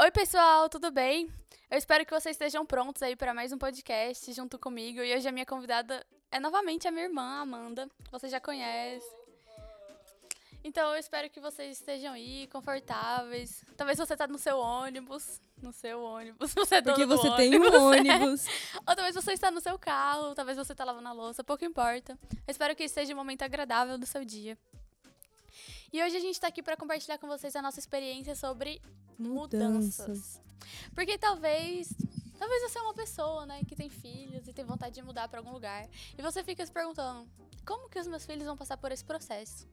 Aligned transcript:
Oi, 0.00 0.12
pessoal, 0.12 0.68
tudo 0.68 0.92
bem? 0.92 1.28
Eu 1.68 1.76
espero 1.76 2.06
que 2.06 2.12
vocês 2.12 2.34
estejam 2.36 2.64
prontos 2.64 3.02
aí 3.02 3.16
para 3.16 3.34
mais 3.34 3.52
um 3.52 3.58
podcast 3.58 4.32
junto 4.32 4.56
comigo. 4.56 5.02
E 5.02 5.12
hoje 5.12 5.26
a 5.26 5.32
minha 5.32 5.44
convidada 5.44 6.06
é 6.30 6.38
novamente 6.38 6.86
a 6.86 6.92
minha 6.92 7.06
irmã, 7.06 7.40
Amanda, 7.40 7.88
você 8.08 8.28
já 8.28 8.38
conhece. 8.40 9.04
Então 10.62 10.92
eu 10.92 10.98
espero 10.98 11.28
que 11.28 11.40
vocês 11.40 11.78
estejam 11.78 12.12
aí, 12.12 12.46
confortáveis. 12.46 13.64
Talvez 13.76 13.98
você 13.98 14.16
tá 14.16 14.28
no 14.28 14.38
seu 14.38 14.58
ônibus, 14.60 15.40
no 15.60 15.72
seu 15.72 16.00
ônibus, 16.00 16.54
você 16.54 16.76
é 16.76 16.82
Porque 16.82 17.04
você 17.04 17.34
tem 17.34 17.58
um 17.58 17.66
ônibus. 17.66 17.82
ônibus. 17.82 18.46
Ou 18.86 18.94
talvez 18.94 19.16
você 19.16 19.32
está 19.32 19.50
no 19.50 19.60
seu 19.60 19.76
carro, 19.80 20.32
talvez 20.32 20.56
você 20.56 20.74
está 20.74 20.84
lavando 20.84 21.08
a 21.08 21.12
louça, 21.12 21.42
pouco 21.42 21.64
importa. 21.64 22.16
Eu 22.46 22.52
espero 22.52 22.76
que 22.76 22.88
seja 22.88 23.12
um 23.12 23.16
momento 23.16 23.42
agradável 23.42 23.98
do 23.98 24.06
seu 24.06 24.24
dia. 24.24 24.56
E 25.90 26.02
hoje 26.02 26.16
a 26.16 26.20
gente 26.20 26.34
está 26.34 26.48
aqui 26.48 26.62
para 26.62 26.76
compartilhar 26.76 27.16
com 27.18 27.26
vocês 27.26 27.56
a 27.56 27.62
nossa 27.62 27.78
experiência 27.78 28.34
sobre 28.34 28.80
mudanças. 29.18 30.06
Mudanças. 30.06 30.40
Porque 30.94 31.16
talvez, 31.16 31.88
talvez 32.38 32.62
você 32.62 32.78
é 32.78 32.82
uma 32.82 32.92
pessoa, 32.92 33.46
né, 33.46 33.62
que 33.66 33.74
tem 33.74 33.88
filhos 33.88 34.46
e 34.46 34.52
tem 34.52 34.64
vontade 34.64 34.94
de 34.94 35.02
mudar 35.02 35.28
para 35.28 35.40
algum 35.40 35.52
lugar. 35.52 35.88
E 36.16 36.20
você 36.20 36.44
fica 36.44 36.64
se 36.64 36.70
perguntando: 36.70 37.26
como 37.66 37.88
que 37.88 37.98
os 37.98 38.06
meus 38.06 38.26
filhos 38.26 38.44
vão 38.44 38.56
passar 38.56 38.76
por 38.76 38.92
esse 38.92 39.04
processo? 39.04 39.66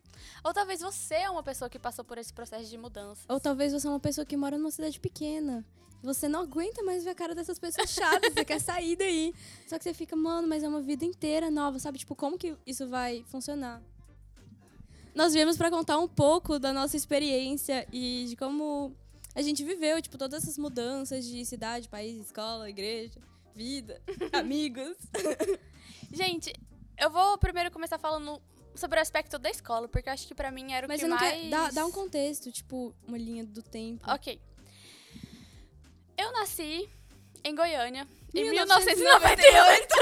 Ou 0.44 0.54
talvez 0.54 0.80
você 0.80 1.16
é 1.16 1.30
uma 1.30 1.44
pessoa 1.44 1.70
que 1.70 1.78
passou 1.78 2.06
por 2.06 2.18
esse 2.18 2.34
processo 2.34 2.70
de 2.70 2.78
mudança. 2.78 3.26
Ou 3.28 3.40
talvez 3.40 3.74
você 3.74 3.86
é 3.86 3.90
uma 3.90 4.00
pessoa 4.00 4.26
que 4.26 4.38
mora 4.38 4.58
numa 4.58 4.72
cidade 4.72 5.00
pequena. 5.00 5.66
Você 6.02 6.30
não 6.30 6.42
aguenta 6.42 6.84
mais 6.84 7.04
ver 7.04 7.10
a 7.10 7.16
cara 7.16 7.36
dessas 7.36 7.58
pessoas 7.60 7.90
chatas, 7.90 8.34
você 8.34 8.46
quer 8.46 8.62
sair 8.62 8.96
daí. 8.96 9.34
Só 9.68 9.78
que 9.78 9.84
você 9.84 9.94
fica, 9.94 10.16
mano, 10.16 10.48
mas 10.48 10.64
é 10.64 10.68
uma 10.68 10.82
vida 10.82 11.04
inteira 11.04 11.50
nova, 11.52 11.80
sabe? 11.80 11.98
Tipo, 11.98 12.16
como 12.16 12.38
que 12.38 12.56
isso 12.66 12.88
vai 12.88 13.24
funcionar? 13.28 13.82
Nós 15.16 15.34
viemos 15.34 15.56
pra 15.56 15.72
contar 15.72 15.98
um 15.98 16.10
pouco 16.10 16.60
da 16.60 16.74
nossa 16.74 16.98
experiência 16.98 17.88
e 17.92 18.26
de 18.28 18.36
como 18.36 18.94
a 19.34 19.42
gente 19.42 19.64
viveu, 19.64 20.02
tipo, 20.02 20.18
todas 20.18 20.44
essas 20.44 20.58
mudanças 20.58 21.26
de 21.26 21.46
cidade, 21.46 21.88
país, 21.88 22.20
escola, 22.20 22.70
igreja, 22.70 23.22
vida, 23.56 24.02
amigos. 24.34 24.98
Gente, 26.12 26.54
eu 26.98 27.10
vou 27.10 27.38
primeiro 27.38 27.72
começar 27.72 27.98
falando 27.98 28.42
sobre 28.76 29.00
o 29.00 29.02
aspecto 29.02 29.40
da 29.40 29.50
escola, 29.50 29.88
porque 29.88 30.10
eu 30.10 30.14
acho 30.14 30.28
que 30.28 30.36
pra 30.36 30.52
mim 30.52 30.74
era 30.74 30.86
o 30.86 30.90
Mas 30.90 31.00
que 31.00 31.06
eu 31.06 31.10
não 31.10 31.18
mais. 31.18 31.50
Dá, 31.50 31.72
dá 31.72 31.86
um 31.86 31.92
contexto, 31.92 32.52
tipo, 32.52 32.94
uma 33.08 33.18
linha 33.18 33.46
do 33.46 33.62
tempo. 33.62 34.10
Ok. 34.10 34.40
Eu 36.18 36.32
nasci 36.34 36.90
em 37.44 37.56
Goiânia 37.56 38.08
em 38.34 38.50
1998. 38.50 39.42
1998. 39.42 39.96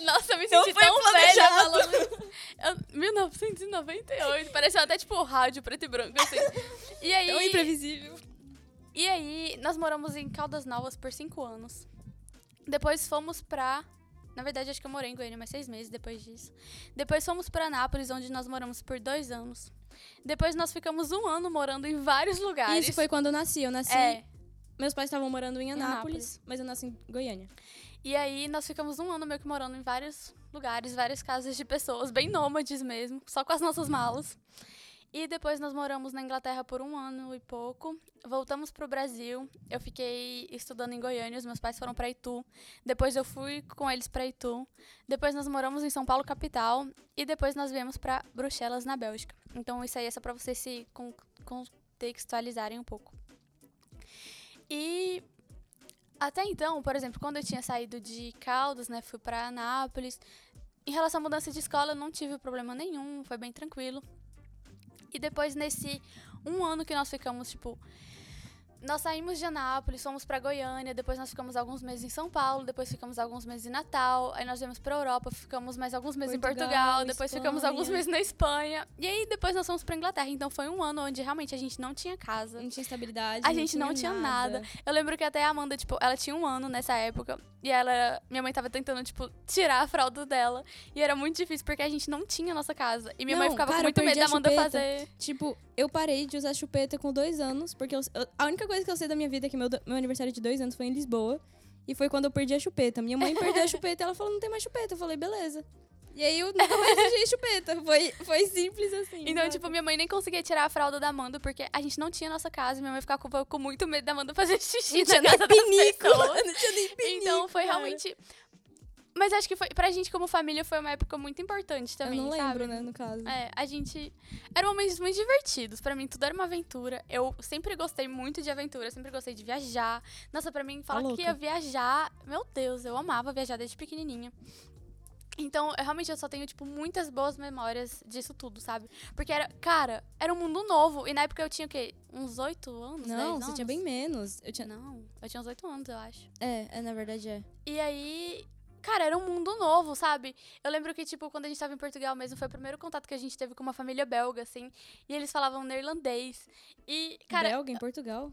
Nossa, 0.04 0.32
eu 0.32 0.38
me 0.38 0.48
senti 0.48 0.72
tão 0.72 1.12
velha 1.12 1.48
falando. 1.48 2.19
Eu- 2.92 2.98
1998. 3.00 4.50
Pareceu 4.52 4.80
até 4.80 4.96
tipo 4.98 5.22
rádio 5.22 5.62
preto 5.62 5.84
e 5.84 5.88
branco, 5.88 6.20
assim. 6.20 6.36
E 7.02 7.12
aí. 7.14 7.26
Tão 7.28 7.40
imprevisível. 7.42 8.14
E 8.94 9.08
aí, 9.08 9.56
nós 9.62 9.76
moramos 9.76 10.16
em 10.16 10.28
Caldas 10.28 10.64
Novas 10.64 10.96
por 10.96 11.12
cinco 11.12 11.44
anos. 11.44 11.86
Depois 12.66 13.06
fomos 13.08 13.40
pra. 13.40 13.84
Na 14.36 14.42
verdade, 14.42 14.70
acho 14.70 14.80
que 14.80 14.86
eu 14.86 14.90
morei 14.90 15.10
em 15.10 15.14
Goiânia 15.14 15.36
mais 15.36 15.50
seis 15.50 15.68
meses 15.68 15.88
depois 15.90 16.22
disso. 16.24 16.52
Depois 16.94 17.24
fomos 17.24 17.48
pra 17.48 17.66
Anápolis, 17.66 18.10
onde 18.10 18.30
nós 18.30 18.46
moramos 18.46 18.80
por 18.82 18.98
dois 19.00 19.30
anos. 19.30 19.72
Depois 20.24 20.54
nós 20.54 20.72
ficamos 20.72 21.10
um 21.12 21.26
ano 21.26 21.50
morando 21.50 21.86
em 21.86 22.00
vários 22.00 22.38
lugares. 22.38 22.84
Isso 22.84 22.92
foi 22.94 23.08
quando 23.08 23.26
eu 23.26 23.32
nasci. 23.32 23.62
Eu 23.62 23.70
nasci. 23.70 23.92
É. 23.92 24.24
Meus 24.78 24.94
pais 24.94 25.08
estavam 25.08 25.28
morando 25.28 25.60
em 25.60 25.72
Anápolis, 25.72 25.92
Anápolis. 25.94 26.40
mas 26.46 26.58
eu 26.60 26.64
nasci 26.64 26.86
em 26.86 26.96
Goiânia. 27.12 27.48
E 28.02 28.16
aí 28.16 28.48
nós 28.48 28.66
ficamos 28.66 28.98
um 28.98 29.10
ano 29.12 29.26
meio 29.26 29.40
que 29.40 29.46
morando 29.46 29.76
em 29.76 29.82
vários 29.82 30.34
lugares, 30.52 30.94
várias 30.94 31.22
casas 31.22 31.56
de 31.56 31.64
pessoas, 31.64 32.10
bem 32.10 32.28
nômades 32.28 32.82
mesmo, 32.82 33.20
só 33.26 33.44
com 33.44 33.52
as 33.52 33.60
nossas 33.60 33.88
malas. 33.88 34.38
E 35.12 35.26
depois 35.26 35.58
nós 35.58 35.74
moramos 35.74 36.12
na 36.12 36.22
Inglaterra 36.22 36.62
por 36.62 36.80
um 36.80 36.96
ano 36.96 37.34
e 37.34 37.40
pouco. 37.40 37.98
Voltamos 38.24 38.70
pro 38.70 38.86
Brasil. 38.86 39.48
Eu 39.68 39.80
fiquei 39.80 40.46
estudando 40.52 40.92
em 40.92 41.00
Goiânia, 41.00 41.36
os 41.36 41.44
meus 41.44 41.58
pais 41.58 41.76
foram 41.76 41.92
para 41.92 42.08
Itu. 42.08 42.46
Depois 42.86 43.16
eu 43.16 43.24
fui 43.24 43.60
com 43.76 43.90
eles 43.90 44.06
para 44.06 44.24
Itu. 44.24 44.66
Depois 45.08 45.34
nós 45.34 45.48
moramos 45.48 45.82
em 45.82 45.90
São 45.90 46.06
Paulo 46.06 46.22
capital 46.24 46.86
e 47.16 47.26
depois 47.26 47.56
nós 47.56 47.72
viemos 47.72 47.96
para 47.96 48.24
Bruxelas 48.32 48.84
na 48.84 48.96
Bélgica. 48.96 49.34
Então 49.52 49.82
isso 49.82 49.98
aí 49.98 50.06
é 50.06 50.10
só 50.12 50.20
para 50.20 50.32
vocês 50.32 50.56
se 50.56 50.86
con- 50.94 51.12
contextualizarem 51.44 52.78
um 52.78 52.84
pouco. 52.84 53.12
E 54.70 55.24
até 56.20 56.44
então, 56.44 56.82
por 56.82 56.94
exemplo, 56.94 57.18
quando 57.18 57.38
eu 57.38 57.42
tinha 57.42 57.62
saído 57.62 57.98
de 57.98 58.32
Caldas, 58.38 58.90
né, 58.90 59.00
fui 59.00 59.18
pra 59.18 59.46
Anápolis. 59.46 60.20
Em 60.86 60.92
relação 60.92 61.18
à 61.18 61.22
mudança 61.22 61.50
de 61.50 61.58
escola, 61.58 61.92
eu 61.92 61.96
não 61.96 62.10
tive 62.10 62.36
problema 62.36 62.74
nenhum, 62.74 63.24
foi 63.24 63.38
bem 63.38 63.50
tranquilo. 63.50 64.02
E 65.12 65.18
depois, 65.18 65.54
nesse 65.54 66.00
um 66.44 66.64
ano 66.64 66.84
que 66.84 66.94
nós 66.94 67.08
ficamos, 67.08 67.50
tipo. 67.50 67.78
Nós 68.82 69.02
saímos 69.02 69.38
de 69.38 69.44
Anápolis, 69.44 70.02
fomos 70.02 70.24
pra 70.24 70.38
Goiânia, 70.38 70.94
depois 70.94 71.18
nós 71.18 71.28
ficamos 71.30 71.54
alguns 71.56 71.82
meses 71.82 72.04
em 72.04 72.08
São 72.08 72.30
Paulo, 72.30 72.64
depois 72.64 72.88
ficamos 72.90 73.18
alguns 73.18 73.44
meses 73.44 73.66
em 73.66 73.70
Natal, 73.70 74.32
aí 74.34 74.44
nós 74.44 74.58
viemos 74.58 74.78
pra 74.78 74.96
Europa, 74.96 75.30
ficamos 75.30 75.76
mais 75.76 75.92
alguns 75.92 76.16
meses 76.16 76.34
em 76.34 76.40
Portugal, 76.40 76.68
Portugal, 76.68 77.04
depois 77.04 77.32
ficamos 77.32 77.58
Espanha. 77.58 77.70
alguns 77.70 77.88
meses 77.88 78.06
na 78.06 78.20
Espanha, 78.20 78.88
e 78.98 79.06
aí 79.06 79.26
depois 79.26 79.54
nós 79.54 79.66
fomos 79.66 79.84
pra 79.84 79.96
Inglaterra. 79.96 80.28
Então 80.28 80.48
foi 80.48 80.68
um 80.68 80.82
ano 80.82 81.02
onde 81.02 81.20
realmente 81.20 81.54
a 81.54 81.58
gente 81.58 81.80
não 81.80 81.94
tinha 81.94 82.16
casa. 82.16 82.60
Não 82.60 82.68
tinha 82.68 82.82
estabilidade. 82.82 83.46
A 83.46 83.52
gente 83.52 83.76
não 83.76 83.92
tinha 83.92 84.12
nada. 84.12 84.62
Eu 84.84 84.92
lembro 84.92 85.16
que 85.16 85.24
até 85.24 85.44
a 85.44 85.48
Amanda, 85.50 85.76
tipo, 85.76 85.98
ela 86.00 86.16
tinha 86.16 86.34
um 86.34 86.46
ano 86.46 86.68
nessa 86.68 86.94
época. 86.94 87.38
E 87.62 87.70
ela. 87.70 88.22
Minha 88.30 88.42
mãe 88.42 88.52
tava 88.52 88.70
tentando, 88.70 89.02
tipo, 89.04 89.30
tirar 89.46 89.82
a 89.82 89.86
fralda 89.86 90.24
dela. 90.24 90.64
E 90.94 91.02
era 91.02 91.14
muito 91.14 91.36
difícil 91.36 91.64
porque 91.64 91.82
a 91.82 91.88
gente 91.88 92.08
não 92.08 92.26
tinha 92.26 92.54
nossa 92.54 92.74
casa. 92.74 93.12
E 93.18 93.24
minha 93.24 93.36
mãe 93.36 93.48
Não, 93.48 93.52
ficava 93.54 93.72
cara, 93.72 93.82
com 93.82 93.86
muito 93.86 94.02
medo 94.02 94.18
da 94.18 94.24
Amanda 94.24 94.50
fazer. 94.50 95.08
Tipo, 95.18 95.56
eu 95.80 95.88
parei 95.88 96.26
de 96.26 96.36
usar 96.36 96.54
chupeta 96.54 96.98
com 96.98 97.12
dois 97.12 97.40
anos, 97.40 97.74
porque 97.74 97.94
eu- 97.96 98.00
a 98.38 98.44
única 98.46 98.66
coisa 98.66 98.84
que 98.84 98.90
eu 98.90 98.96
sei 98.96 99.08
da 99.08 99.14
minha 99.16 99.28
vida 99.28 99.46
é 99.46 99.50
que 99.50 99.56
meu, 99.56 99.68
meu 99.86 99.96
aniversário 99.96 100.32
de 100.32 100.40
dois 100.40 100.60
anos 100.60 100.74
foi 100.74 100.86
em 100.86 100.92
Lisboa. 100.92 101.40
E 101.88 101.94
foi 101.94 102.08
quando 102.08 102.26
eu 102.26 102.30
perdi 102.30 102.54
a 102.54 102.58
chupeta. 102.60 103.02
Minha 103.02 103.18
mãe 103.18 103.34
perdeu 103.34 103.62
a 103.64 103.66
chupeta 103.68 104.02
e 104.02 104.04
ela 104.04 104.14
falou, 104.14 104.32
não 104.32 104.40
tem 104.40 104.48
mais 104.50 104.62
chupeta. 104.62 104.94
Eu 104.94 104.98
falei, 104.98 105.16
beleza. 105.16 105.64
E 106.14 106.22
aí 106.22 106.38
eu 106.38 106.48
nunca 106.48 106.76
mais 106.76 106.98
usei 107.06 107.26
chupeta. 107.26 107.82
Foi, 107.82 108.12
foi 108.24 108.46
simples 108.46 108.92
assim. 108.92 109.22
Então, 109.22 109.42
sabe? 109.44 109.50
tipo, 109.50 109.68
minha 109.70 109.82
mãe 109.82 109.96
nem 109.96 110.06
conseguia 110.06 110.42
tirar 110.42 110.64
a 110.64 110.68
fralda 110.68 111.00
da 111.00 111.08
Amanda 111.08 111.40
porque 111.40 111.66
a 111.72 111.80
gente 111.80 111.98
não 111.98 112.10
tinha 112.10 112.28
nossa 112.30 112.50
casa. 112.50 112.80
Minha 112.80 112.92
mãe 112.92 113.00
ficava 113.00 113.20
com, 113.22 113.44
com 113.44 113.58
muito 113.58 113.86
medo 113.88 114.04
da 114.04 114.12
Amanda 114.12 114.34
fazer 114.34 114.60
xixi 114.60 114.98
não 114.98 115.04
tinha 115.04 115.22
na 115.22 115.30
nem 115.30 115.38
casa 115.38 115.48
pinico. 115.48 116.06
Não 116.46 116.54
tinha 116.54 116.72
nem 116.72 116.88
pinico, 116.96 117.22
Então 117.22 117.48
foi 117.48 117.62
cara. 117.64 117.78
realmente. 117.78 118.16
Mas 119.20 119.34
acho 119.34 119.46
que 119.46 119.54
foi, 119.54 119.68
pra 119.68 119.90
gente, 119.90 120.10
como 120.10 120.26
família, 120.26 120.64
foi 120.64 120.80
uma 120.80 120.92
época 120.92 121.18
muito 121.18 121.42
importante 121.42 121.94
também. 121.94 122.20
Eu 122.20 122.24
não 122.24 122.30
sabe? 122.32 122.42
lembro, 122.42 122.66
né, 122.66 122.80
no 122.80 122.90
caso. 122.90 123.28
É, 123.28 123.50
a 123.54 123.66
gente. 123.66 124.10
Eram 124.54 124.70
momentos 124.70 124.98
muito 124.98 125.14
divertidos. 125.14 125.78
Pra 125.78 125.94
mim, 125.94 126.06
tudo 126.06 126.24
era 126.24 126.32
uma 126.32 126.44
aventura. 126.44 127.04
Eu 127.06 127.34
sempre 127.38 127.76
gostei 127.76 128.08
muito 128.08 128.40
de 128.40 128.50
aventura, 128.50 128.90
sempre 128.90 129.10
gostei 129.10 129.34
de 129.34 129.44
viajar. 129.44 130.02
Nossa, 130.32 130.50
pra 130.50 130.64
mim, 130.64 130.82
falar 130.82 131.00
que 131.00 131.06
louca. 131.08 131.20
ia 131.20 131.34
viajar. 131.34 132.10
Meu 132.24 132.46
Deus, 132.54 132.86
eu 132.86 132.96
amava 132.96 133.30
viajar 133.30 133.58
desde 133.58 133.76
pequenininha. 133.76 134.32
Então, 135.36 135.68
eu 135.76 135.84
realmente 135.84 136.10
eu 136.10 136.16
só 136.16 136.26
tenho, 136.26 136.46
tipo, 136.46 136.64
muitas 136.64 137.10
boas 137.10 137.36
memórias 137.36 138.02
disso 138.06 138.32
tudo, 138.32 138.58
sabe? 138.58 138.88
Porque 139.14 139.32
era, 139.32 139.50
cara, 139.60 140.02
era 140.18 140.32
um 140.32 140.36
mundo 140.36 140.62
novo. 140.66 141.06
E 141.06 141.12
na 141.12 141.24
época 141.24 141.42
eu 141.42 141.48
tinha 141.50 141.66
o 141.66 141.68
quê? 141.68 141.94
Uns 142.10 142.38
oito 142.38 142.70
anos? 142.82 143.06
Não, 143.06 143.38
10 143.38 143.44
você 143.44 143.52
tinha 143.52 143.64
anos? 143.64 143.66
bem 143.66 143.82
menos. 143.82 144.40
Eu 144.42 144.50
tinha... 144.50 144.66
Não, 144.66 145.04
eu 145.20 145.28
tinha 145.28 145.42
uns 145.42 145.46
oito 145.46 145.66
anos, 145.66 145.86
eu 145.90 145.98
acho. 145.98 146.26
É, 146.40 146.78
é, 146.78 146.80
na 146.80 146.94
verdade 146.94 147.28
é. 147.28 147.44
E 147.66 147.78
aí, 147.78 148.46
cara, 148.80 149.04
era 149.04 149.16
um 149.16 149.26
mundo 149.26 149.56
novo, 149.58 149.94
sabe? 149.94 150.34
Eu 150.64 150.70
lembro 150.70 150.94
que, 150.94 151.04
tipo, 151.04 151.30
quando 151.30 151.44
a 151.44 151.48
gente 151.48 151.58
tava 151.58 151.74
em 151.74 151.78
Portugal 151.78 152.14
mesmo, 152.16 152.36
foi 152.36 152.48
o 152.48 152.50
primeiro 152.50 152.78
contato 152.78 153.06
que 153.06 153.14
a 153.14 153.18
gente 153.18 153.36
teve 153.36 153.54
com 153.54 153.62
uma 153.62 153.72
família 153.72 154.04
belga, 154.04 154.42
assim. 154.42 154.70
E 155.08 155.14
eles 155.14 155.30
falavam 155.30 155.62
neerlandês. 155.64 156.48
E, 156.86 157.18
cara, 157.28 157.48
Belga, 157.50 157.70
em 157.72 157.76
Portugal. 157.78 158.32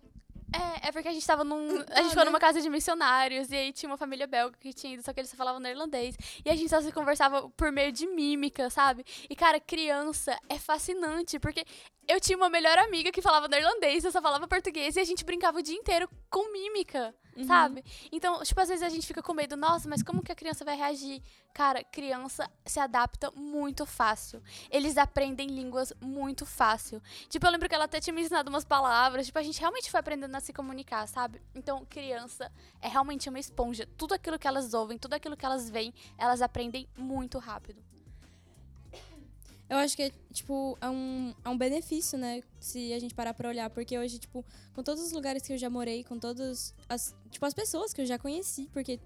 é, 0.54 0.88
é 0.88 0.92
porque 0.92 1.08
a 1.08 1.14
gente 1.14 1.26
tava 1.28 1.44
num. 1.44 1.80
A 1.82 1.86
Ah, 2.00 2.02
gente 2.04 2.14
foi 2.14 2.24
né? 2.24 2.26
numa 2.26 2.40
casa 2.40 2.62
de 2.62 2.70
missionários, 2.70 3.52
e 3.52 3.56
aí 3.56 3.74
tinha 3.74 3.90
uma 3.90 3.98
família 3.98 4.26
belga 4.28 4.58
que 4.60 4.72
tinha 4.74 4.94
ido, 4.94 5.04
só 5.04 5.14
que 5.14 5.20
eles 5.20 5.30
só 5.30 5.36
falavam 5.38 5.60
neerlandês. 5.60 6.16
E 6.46 6.50
a 6.50 6.56
gente 6.56 6.70
só 6.70 6.82
se 6.82 6.92
conversava 6.92 7.50
por 7.50 7.72
meio 7.72 7.92
de 7.92 8.08
mímica, 8.08 8.70
sabe? 8.70 9.06
E, 9.30 9.36
cara, 9.36 9.60
criança 9.60 10.38
é 10.50 10.58
fascinante, 10.58 11.38
porque 11.40 11.64
eu 12.08 12.20
tinha 12.20 12.38
uma 12.38 12.50
melhor 12.50 12.78
amiga 12.78 13.12
que 13.12 13.22
falava 13.22 13.48
neerlandês, 13.48 14.04
eu 14.04 14.12
só 14.12 14.22
falava 14.22 14.48
português, 14.48 14.96
e 14.96 15.00
a 15.00 15.04
gente 15.04 15.24
brincava 15.26 15.60
o 15.60 15.62
dia 15.62 15.76
inteiro 15.76 16.10
com 16.30 16.52
mímica, 16.52 17.14
Uhum. 17.36 17.44
sabe? 17.46 17.84
Então, 18.12 18.42
tipo, 18.42 18.60
às 18.60 18.68
vezes 18.68 18.84
a 18.84 18.90
gente 18.90 19.06
fica 19.06 19.22
com 19.22 19.34
medo, 19.34 19.56
nossa, 19.56 19.88
mas 19.88 20.02
como 20.02 20.24
que 20.24 20.32
a 20.32 20.36
criança 20.36 20.66
vai 20.66 20.76
reagir? 20.76 21.22
Cara, 21.54 21.84
criança 21.84 22.50
se 22.66 22.80
adapta 22.80 23.30
muito 23.32 23.86
fácil. 23.86 24.42
Eles 24.72 24.98
aprendem 24.98 25.48
línguas 25.48 25.94
muito 26.02 26.46
fácil. 26.46 27.02
Tipo, 27.30 27.46
eu 27.46 27.52
lembro 27.52 27.68
que 27.70 27.76
ela 27.76 27.86
até 27.86 28.00
tinha 28.00 28.14
me 28.14 28.22
ensinado 28.22 28.50
umas 28.50 28.66
palavras. 28.66 29.26
Tipo, 29.28 29.40
a 29.40 29.44
gente 29.44 29.60
realmente 29.60 29.90
foi 29.92 30.00
aprendendo 30.00 30.36
a 30.36 30.40
se 30.40 30.52
comunicar, 30.54 31.08
sabe? 31.08 31.42
Então, 31.54 31.86
criança 31.86 32.52
é 32.82 32.88
realmente 32.88 33.30
uma 33.30 33.40
esponja. 33.40 33.88
Tudo 33.98 34.14
aquilo 34.14 34.38
que 34.40 34.48
elas 34.48 34.74
ouvem, 34.74 34.98
tudo 34.98 35.14
aquilo 35.14 35.38
que 35.38 35.46
elas 35.46 35.70
veem, 35.70 35.94
elas 36.18 36.42
aprendem 36.42 36.88
muito 36.98 37.38
rápido. 37.40 37.84
Eu 39.70 39.78
acho 39.78 39.96
que 39.98 40.04
é, 40.04 40.12
tipo, 40.32 40.78
é 40.80 40.90
um, 40.90 41.34
é 41.44 41.50
um 41.50 41.58
benefício, 41.58 42.18
né? 42.18 42.42
Se 42.60 42.94
a 42.94 43.00
gente 43.00 43.14
parar 43.14 43.34
pra 43.34 43.50
olhar. 43.50 43.70
Porque 43.70 43.98
hoje, 43.98 44.18
tipo, 44.18 44.46
com 44.74 44.82
todos 44.82 45.04
os 45.04 45.12
lugares 45.12 45.44
que 45.44 45.52
eu 45.54 45.58
já 45.58 45.70
morei, 45.70 46.04
com 46.04 46.18
todas 46.18 46.74
as, 46.88 47.14
tipo, 47.30 47.46
as 47.46 47.54
pessoas 47.54 47.94
que 47.94 48.00
eu 48.02 48.06
já 48.06 48.18
conheci, 48.18 48.70
porque 48.72 48.98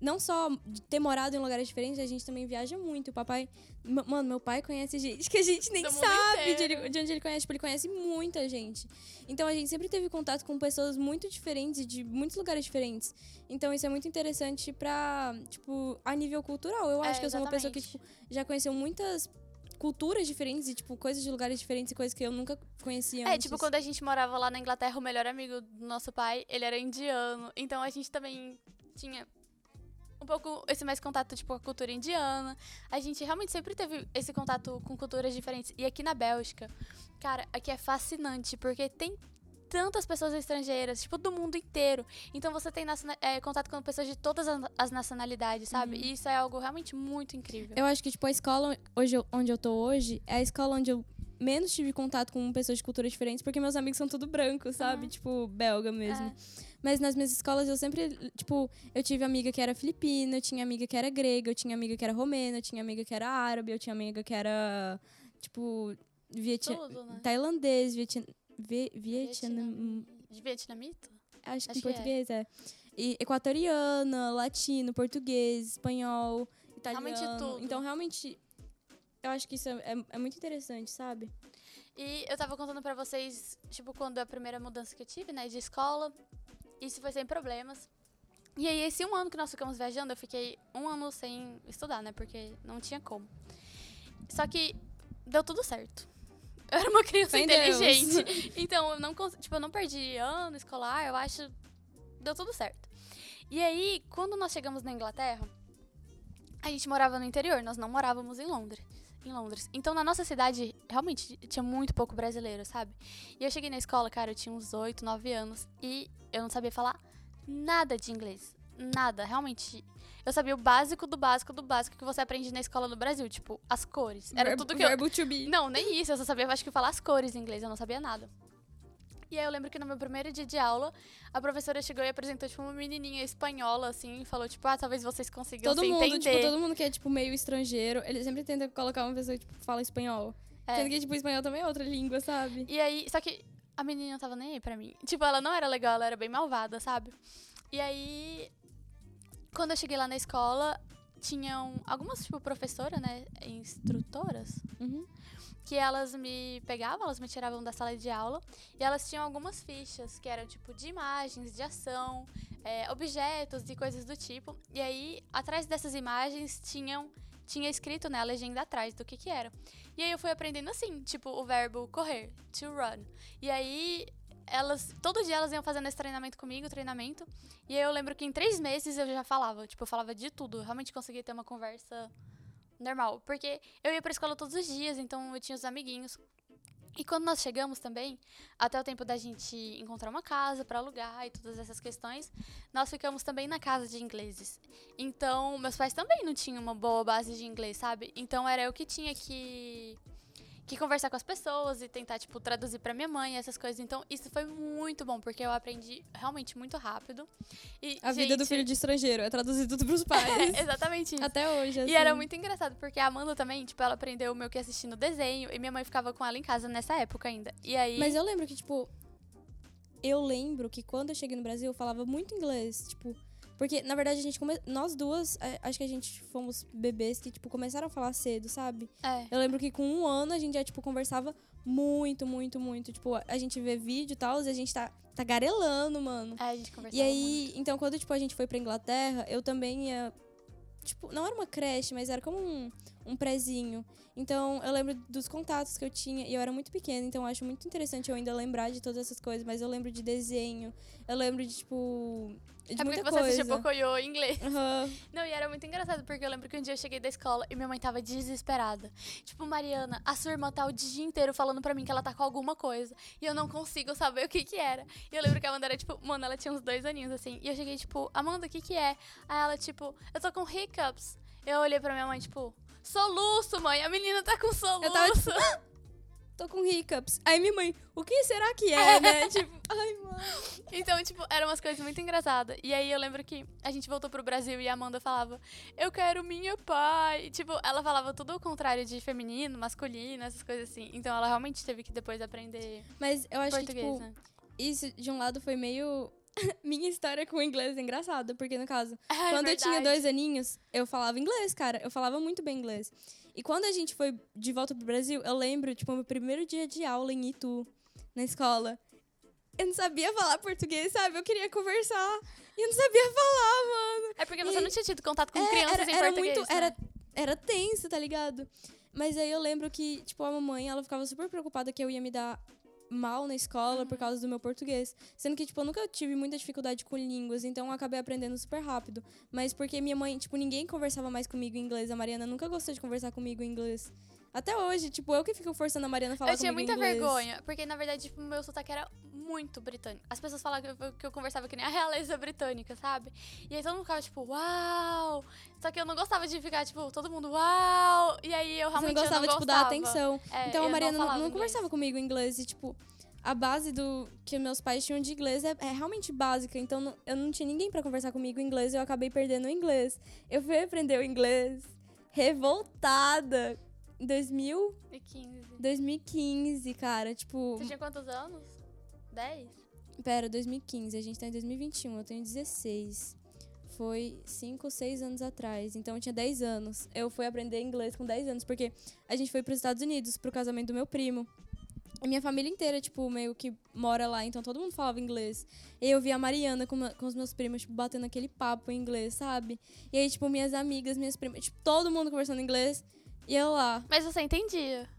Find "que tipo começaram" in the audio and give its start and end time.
227.20-227.86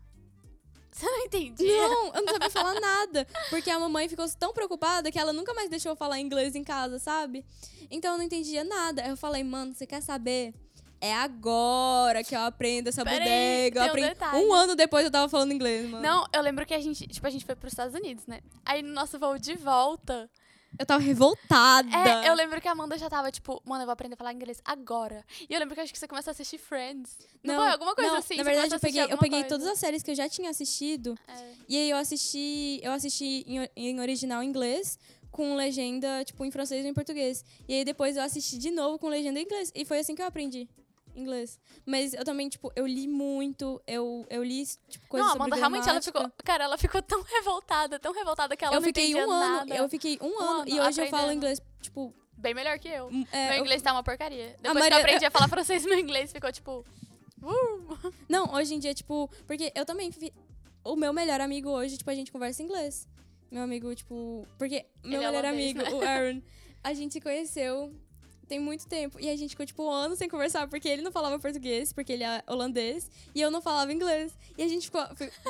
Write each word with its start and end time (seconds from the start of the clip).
Você 0.95 1.05
não 1.05 1.25
entendia? 1.25 1.87
Não, 1.89 2.05
eu 2.13 2.23
não 2.23 2.31
sabia 2.31 2.49
falar 2.49 2.79
nada. 2.79 3.27
Porque 3.49 3.69
a 3.69 3.77
mamãe 3.77 4.07
ficou 4.07 4.25
tão 4.39 4.53
preocupada 4.53 5.11
que 5.11 5.19
ela 5.19 5.33
nunca 5.33 5.53
mais 5.53 5.69
deixou 5.69 5.91
eu 5.91 5.95
falar 5.97 6.21
inglês 6.21 6.55
em 6.55 6.63
casa, 6.63 6.99
sabe? 6.99 7.45
Então 7.91 8.13
eu 8.13 8.17
não 8.17 8.23
entendia 8.23 8.63
nada. 8.63 9.03
Aí 9.03 9.09
eu 9.09 9.17
falei, 9.17 9.43
mano, 9.43 9.73
você 9.73 9.85
quer 9.85 10.01
saber? 10.01 10.53
É 11.01 11.13
agora 11.13 12.23
que 12.23 12.33
eu 12.33 12.39
aprendo 12.39 12.87
essa 12.87 13.03
Pera 13.03 13.25
aí, 13.25 13.69
bodega. 13.69 13.87
Eu 13.87 13.93
tem 13.93 14.41
um 14.41 14.47
um 14.47 14.53
ano 14.53 14.73
depois 14.75 15.03
eu 15.03 15.11
tava 15.11 15.27
falando 15.27 15.51
inglês, 15.51 15.89
mano. 15.89 16.01
Não, 16.01 16.25
eu 16.31 16.41
lembro 16.41 16.65
que 16.65 16.73
a 16.73 16.79
gente, 16.79 17.05
tipo, 17.07 17.27
a 17.27 17.29
gente 17.29 17.45
foi 17.45 17.55
pros 17.55 17.73
Estados 17.73 17.93
Unidos, 17.93 18.25
né? 18.25 18.39
Aí 18.65 18.81
no 18.81 18.93
nosso 18.93 19.19
voo 19.19 19.37
de 19.37 19.53
volta, 19.55 20.29
Eu 20.77 20.85
tava 20.85 21.01
revoltada. 21.01 21.89
É, 21.89 22.29
eu 22.29 22.33
lembro 22.33 22.59
que 22.61 22.67
a 22.67 22.71
Amanda 22.71 22.97
já 22.97 23.09
tava, 23.09 23.31
tipo, 23.31 23.61
mano, 23.65 23.83
eu 23.83 23.85
vou 23.85 23.93
aprender 23.93 24.15
a 24.15 24.17
falar 24.17 24.33
inglês 24.33 24.61
agora. 24.63 25.23
E 25.49 25.53
eu 25.53 25.59
lembro 25.59 25.75
que 25.75 25.81
acho 25.81 25.93
que 25.93 25.99
você 25.99 26.07
começou 26.07 26.31
a 26.31 26.33
assistir 26.33 26.57
Friends. 26.57 27.17
Não, 27.43 27.55
foi? 27.55 27.71
Alguma 27.71 27.95
coisa 27.95 28.11
não, 28.11 28.19
assim? 28.19 28.35
Na 28.35 28.43
verdade, 28.43 28.73
eu 28.73 28.79
peguei, 28.79 29.03
eu 29.03 29.17
peguei 29.17 29.43
todas 29.43 29.67
as 29.67 29.79
séries 29.79 30.03
que 30.03 30.11
eu 30.11 30.15
já 30.15 30.27
tinha 30.27 30.49
assistido. 30.49 31.17
É. 31.27 31.53
E 31.67 31.77
aí 31.77 31.89
eu 31.89 31.97
assisti. 31.97 32.79
Eu 32.83 32.91
assisti 32.91 33.45
em, 33.47 33.69
em 33.75 33.99
original 33.99 34.43
inglês, 34.43 34.99
com 35.31 35.55
legenda, 35.55 36.23
tipo, 36.23 36.45
em 36.45 36.51
francês 36.51 36.83
ou 36.83 36.91
em 36.91 36.93
português. 36.93 37.43
E 37.67 37.73
aí 37.73 37.85
depois 37.85 38.17
eu 38.17 38.23
assisti 38.23 38.57
de 38.57 38.71
novo 38.71 38.99
com 38.99 39.07
legenda 39.07 39.39
em 39.39 39.43
inglês. 39.43 39.71
E 39.73 39.85
foi 39.85 39.99
assim 39.99 40.15
que 40.15 40.21
eu 40.21 40.27
aprendi 40.27 40.67
inglês. 41.15 41.59
Mas 41.85 42.13
eu 42.13 42.23
também, 42.25 42.47
tipo, 42.49 42.71
eu 42.75 42.85
li 42.85 43.07
muito, 43.07 43.81
eu, 43.87 44.25
eu 44.29 44.43
li, 44.43 44.63
tipo, 44.89 45.07
coisas 45.07 45.27
Não, 45.29 45.35
Amanda 45.35 45.55
realmente 45.55 45.87
ela 45.89 46.01
ficou. 46.01 46.31
Cara, 46.43 46.63
ela 46.65 46.77
ficou 46.77 47.01
tão 47.01 47.21
revoltada, 47.27 47.97
tão 47.99 48.13
revoltada 48.13 48.55
que 48.55 48.63
ela 48.65 48.75
eu 48.75 48.81
não 48.81 48.85
fiquei 48.87 49.15
um 49.15 49.19
ano, 49.31 49.39
nada. 49.57 49.75
eu 49.75 49.89
fiquei 49.89 50.17
um, 50.21 50.39
ano, 50.39 50.61
ano 50.61 50.69
e 50.69 50.79
hoje 50.79 51.01
eu 51.01 51.07
falo 51.07 51.23
aprendendo. 51.23 51.37
inglês, 51.37 51.61
tipo, 51.81 52.13
Bem 52.37 52.53
melhor 52.53 52.77
que 52.77 52.87
eu. 52.89 53.09
é, 53.31 53.47
meu 53.49 53.57
eu- 53.57 53.61
inglês 53.63 53.81
tá 53.81 53.91
uma 53.93 54.03
porcaria. 54.03 54.55
Depois 54.61 54.73
que 54.73 54.79
Maria- 54.79 54.95
eu 54.97 54.99
aprendi 55.01 55.25
a 55.25 55.31
falar 55.31 55.47
francês, 55.49 55.85
meu 55.85 55.97
inglês 55.97 56.31
ficou 56.31 56.51
tipo. 56.51 56.85
Uh! 57.41 58.13
Não, 58.27 58.53
hoje 58.53 58.73
em 58.75 58.79
dia, 58.79 58.93
tipo, 58.93 59.29
porque 59.47 59.71
eu 59.75 59.85
também. 59.85 60.11
fi- 60.11 60.33
O 60.83 60.95
meu 60.95 61.11
melhor 61.13 61.39
amigo 61.41 61.69
hoje, 61.69 61.97
tipo, 61.97 62.09
a 62.09 62.15
gente 62.15 62.31
conversa 62.31 62.61
em 62.61 62.65
inglês. 62.65 63.07
Meu 63.51 63.63
amigo, 63.63 63.93
tipo. 63.95 64.45
Porque 64.57 64.85
meu 65.03 65.21
Ele 65.21 65.23
é 65.23 65.31
melhor 65.31 65.45
holandês, 65.45 65.75
amigo, 65.75 65.81
né? 65.83 65.91
o 65.93 66.07
Aaron, 66.07 66.41
a 66.83 66.93
gente 66.93 67.13
se 67.13 67.21
conheceu 67.21 67.93
tem 68.45 68.59
muito 68.59 68.87
tempo. 68.87 69.19
E 69.19 69.29
a 69.29 69.35
gente 69.35 69.51
ficou, 69.51 69.65
tipo, 69.65 69.83
um 69.83 69.89
ano 69.89 70.15
sem 70.15 70.29
conversar, 70.29 70.67
porque 70.67 70.87
ele 70.87 71.01
não 71.01 71.11
falava 71.11 71.39
português, 71.39 71.91
porque 71.91 72.13
ele 72.13 72.23
é 72.23 72.43
holandês, 72.47 73.09
e 73.33 73.41
eu 73.41 73.51
não 73.51 73.61
falava 73.61 73.91
inglês. 73.91 74.31
E 74.57 74.63
a 74.63 74.67
gente 74.67 74.85
ficou, 74.85 75.05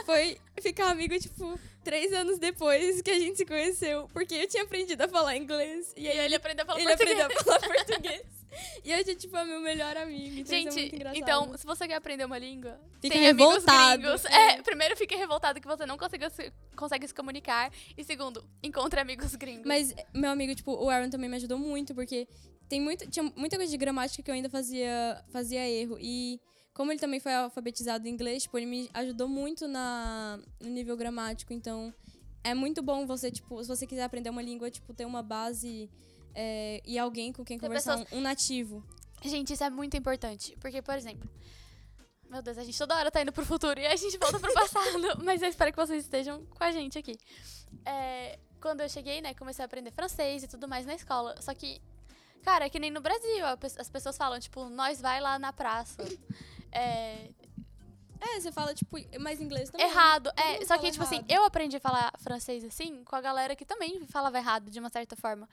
foi, 0.05 0.37
ficar 0.61 0.89
amigo, 0.89 1.17
tipo, 1.19 1.59
três 1.83 2.11
anos 2.13 2.39
depois 2.39 3.01
que 3.01 3.11
a 3.11 3.19
gente 3.19 3.37
se 3.37 3.45
conheceu, 3.45 4.09
porque 4.13 4.35
eu 4.35 4.47
tinha 4.47 4.63
aprendido 4.63 5.01
a 5.01 5.07
falar 5.07 5.37
inglês. 5.37 5.93
E 5.95 6.07
aí 6.07 6.17
ele 6.19 6.35
aprendeu 6.35 6.63
a 6.63 6.67
falar 6.67 6.79
ele 6.79 6.89
português. 6.89 7.19
aprendeu 7.19 7.37
a 7.39 7.43
falar 7.43 7.59
português. 7.59 8.35
E 8.83 8.93
hoje 8.93 9.11
é, 9.11 9.15
tipo, 9.15 9.35
é 9.35 9.43
meu 9.43 9.59
melhor 9.59 9.97
amigo. 9.97 10.39
Então 10.39 10.55
é 10.55 10.61
Gente, 10.61 10.95
engraçado. 10.95 11.17
então, 11.17 11.57
se 11.57 11.65
você 11.65 11.87
quer 11.87 11.95
aprender 11.95 12.25
uma 12.25 12.37
língua, 12.37 12.79
Fica 13.01 13.17
revoltado. 13.17 14.01
gringos. 14.01 14.25
É, 14.25 14.61
primeiro 14.61 14.95
fique 14.95 15.15
revoltado 15.15 15.59
que 15.59 15.67
você 15.67 15.85
não 15.85 15.97
consiga 15.97 16.29
se, 16.29 16.53
consegue 16.75 17.07
se 17.07 17.13
comunicar. 17.13 17.71
E 17.97 18.03
segundo, 18.03 18.43
encontre 18.63 18.99
amigos 18.99 19.35
gringos. 19.35 19.65
Mas 19.65 19.93
meu 20.13 20.31
amigo, 20.31 20.55
tipo, 20.55 20.71
o 20.71 20.89
Aaron 20.89 21.09
também 21.09 21.29
me 21.29 21.35
ajudou 21.35 21.57
muito, 21.57 21.93
porque 21.93 22.27
tem 22.67 22.81
muito, 22.81 23.09
tinha 23.09 23.23
muita 23.35 23.57
coisa 23.57 23.71
de 23.71 23.77
gramática 23.77 24.23
que 24.23 24.29
eu 24.29 24.35
ainda 24.35 24.49
fazia, 24.49 25.23
fazia 25.29 25.67
erro. 25.67 25.97
E 25.99 26.39
como 26.73 26.91
ele 26.91 26.99
também 26.99 27.19
foi 27.19 27.33
alfabetizado 27.33 28.07
em 28.07 28.11
inglês, 28.11 28.43
tipo, 28.43 28.57
ele 28.57 28.65
me 28.65 28.89
ajudou 28.93 29.27
muito 29.27 29.67
na, 29.67 30.39
no 30.59 30.69
nível 30.69 30.97
gramático. 30.97 31.53
Então, 31.53 31.93
é 32.43 32.53
muito 32.53 32.81
bom 32.81 33.05
você, 33.05 33.31
tipo, 33.31 33.61
se 33.63 33.67
você 33.67 33.87
quiser 33.87 34.03
aprender 34.03 34.29
uma 34.29 34.41
língua, 34.41 34.69
tipo, 34.69 34.93
ter 34.93 35.05
uma 35.05 35.23
base 35.23 35.89
é, 36.33 36.81
e 36.85 36.97
alguém 36.99 37.31
com 37.31 37.43
quem 37.45 37.57
Ter 37.57 37.65
conversar, 37.65 37.97
pessoas- 37.97 38.13
um, 38.13 38.17
um 38.17 38.21
nativo. 38.21 38.83
Gente, 39.23 39.53
isso 39.53 39.63
é 39.63 39.69
muito 39.69 39.95
importante. 39.97 40.55
Porque, 40.59 40.81
por 40.81 40.95
exemplo, 40.95 41.29
meu 42.29 42.41
Deus, 42.41 42.57
a 42.57 42.63
gente 42.63 42.77
toda 42.77 42.95
hora 42.95 43.09
tá 43.09 43.21
indo 43.21 43.31
pro 43.31 43.45
futuro 43.45 43.79
e 43.79 43.85
a 43.85 43.95
gente 43.95 44.17
volta 44.17 44.39
pro 44.39 44.53
passado. 44.53 44.99
mas 45.23 45.41
eu 45.41 45.47
espero 45.49 45.71
que 45.71 45.77
vocês 45.77 46.03
estejam 46.03 46.45
com 46.45 46.63
a 46.63 46.71
gente 46.71 46.97
aqui. 46.97 47.17
É, 47.85 48.37
quando 48.61 48.81
eu 48.81 48.89
cheguei, 48.89 49.21
né, 49.21 49.33
comecei 49.33 49.63
a 49.63 49.65
aprender 49.65 49.91
francês 49.91 50.43
e 50.43 50.47
tudo 50.47 50.67
mais 50.67 50.85
na 50.85 50.95
escola. 50.95 51.35
Só 51.41 51.53
que, 51.53 51.81
cara, 52.43 52.65
é 52.65 52.69
que 52.69 52.79
nem 52.79 52.91
no 52.91 53.01
Brasil. 53.01 53.45
As 53.79 53.89
pessoas 53.89 54.17
falam, 54.17 54.39
tipo, 54.39 54.69
nós 54.69 55.01
vai 55.01 55.19
lá 55.19 55.37
na 55.39 55.51
praça. 55.53 56.03
É, 56.71 57.29
É, 58.27 58.39
você 58.41 58.51
fala, 58.51 58.73
tipo, 58.73 58.97
mais 59.19 59.39
inglês 59.39 59.69
também. 59.69 59.85
errado. 59.87 60.31
Todo 60.35 60.39
É, 60.47 60.65
só 60.65 60.77
que, 60.77 60.89
tipo 60.91 61.03
assim, 61.03 61.15
errado. 61.17 61.31
eu 61.31 61.43
aprendi 61.45 61.77
a 61.77 61.79
falar 61.79 62.11
francês 62.19 62.63
assim 62.63 63.03
com 63.03 63.15
a 63.15 63.21
galera 63.21 63.55
que 63.55 63.65
também 63.65 64.05
falava 64.07 64.37
errado, 64.37 64.69
de 64.71 64.79
uma 64.79 64.89
certa 64.89 65.15
forma. 65.15 65.47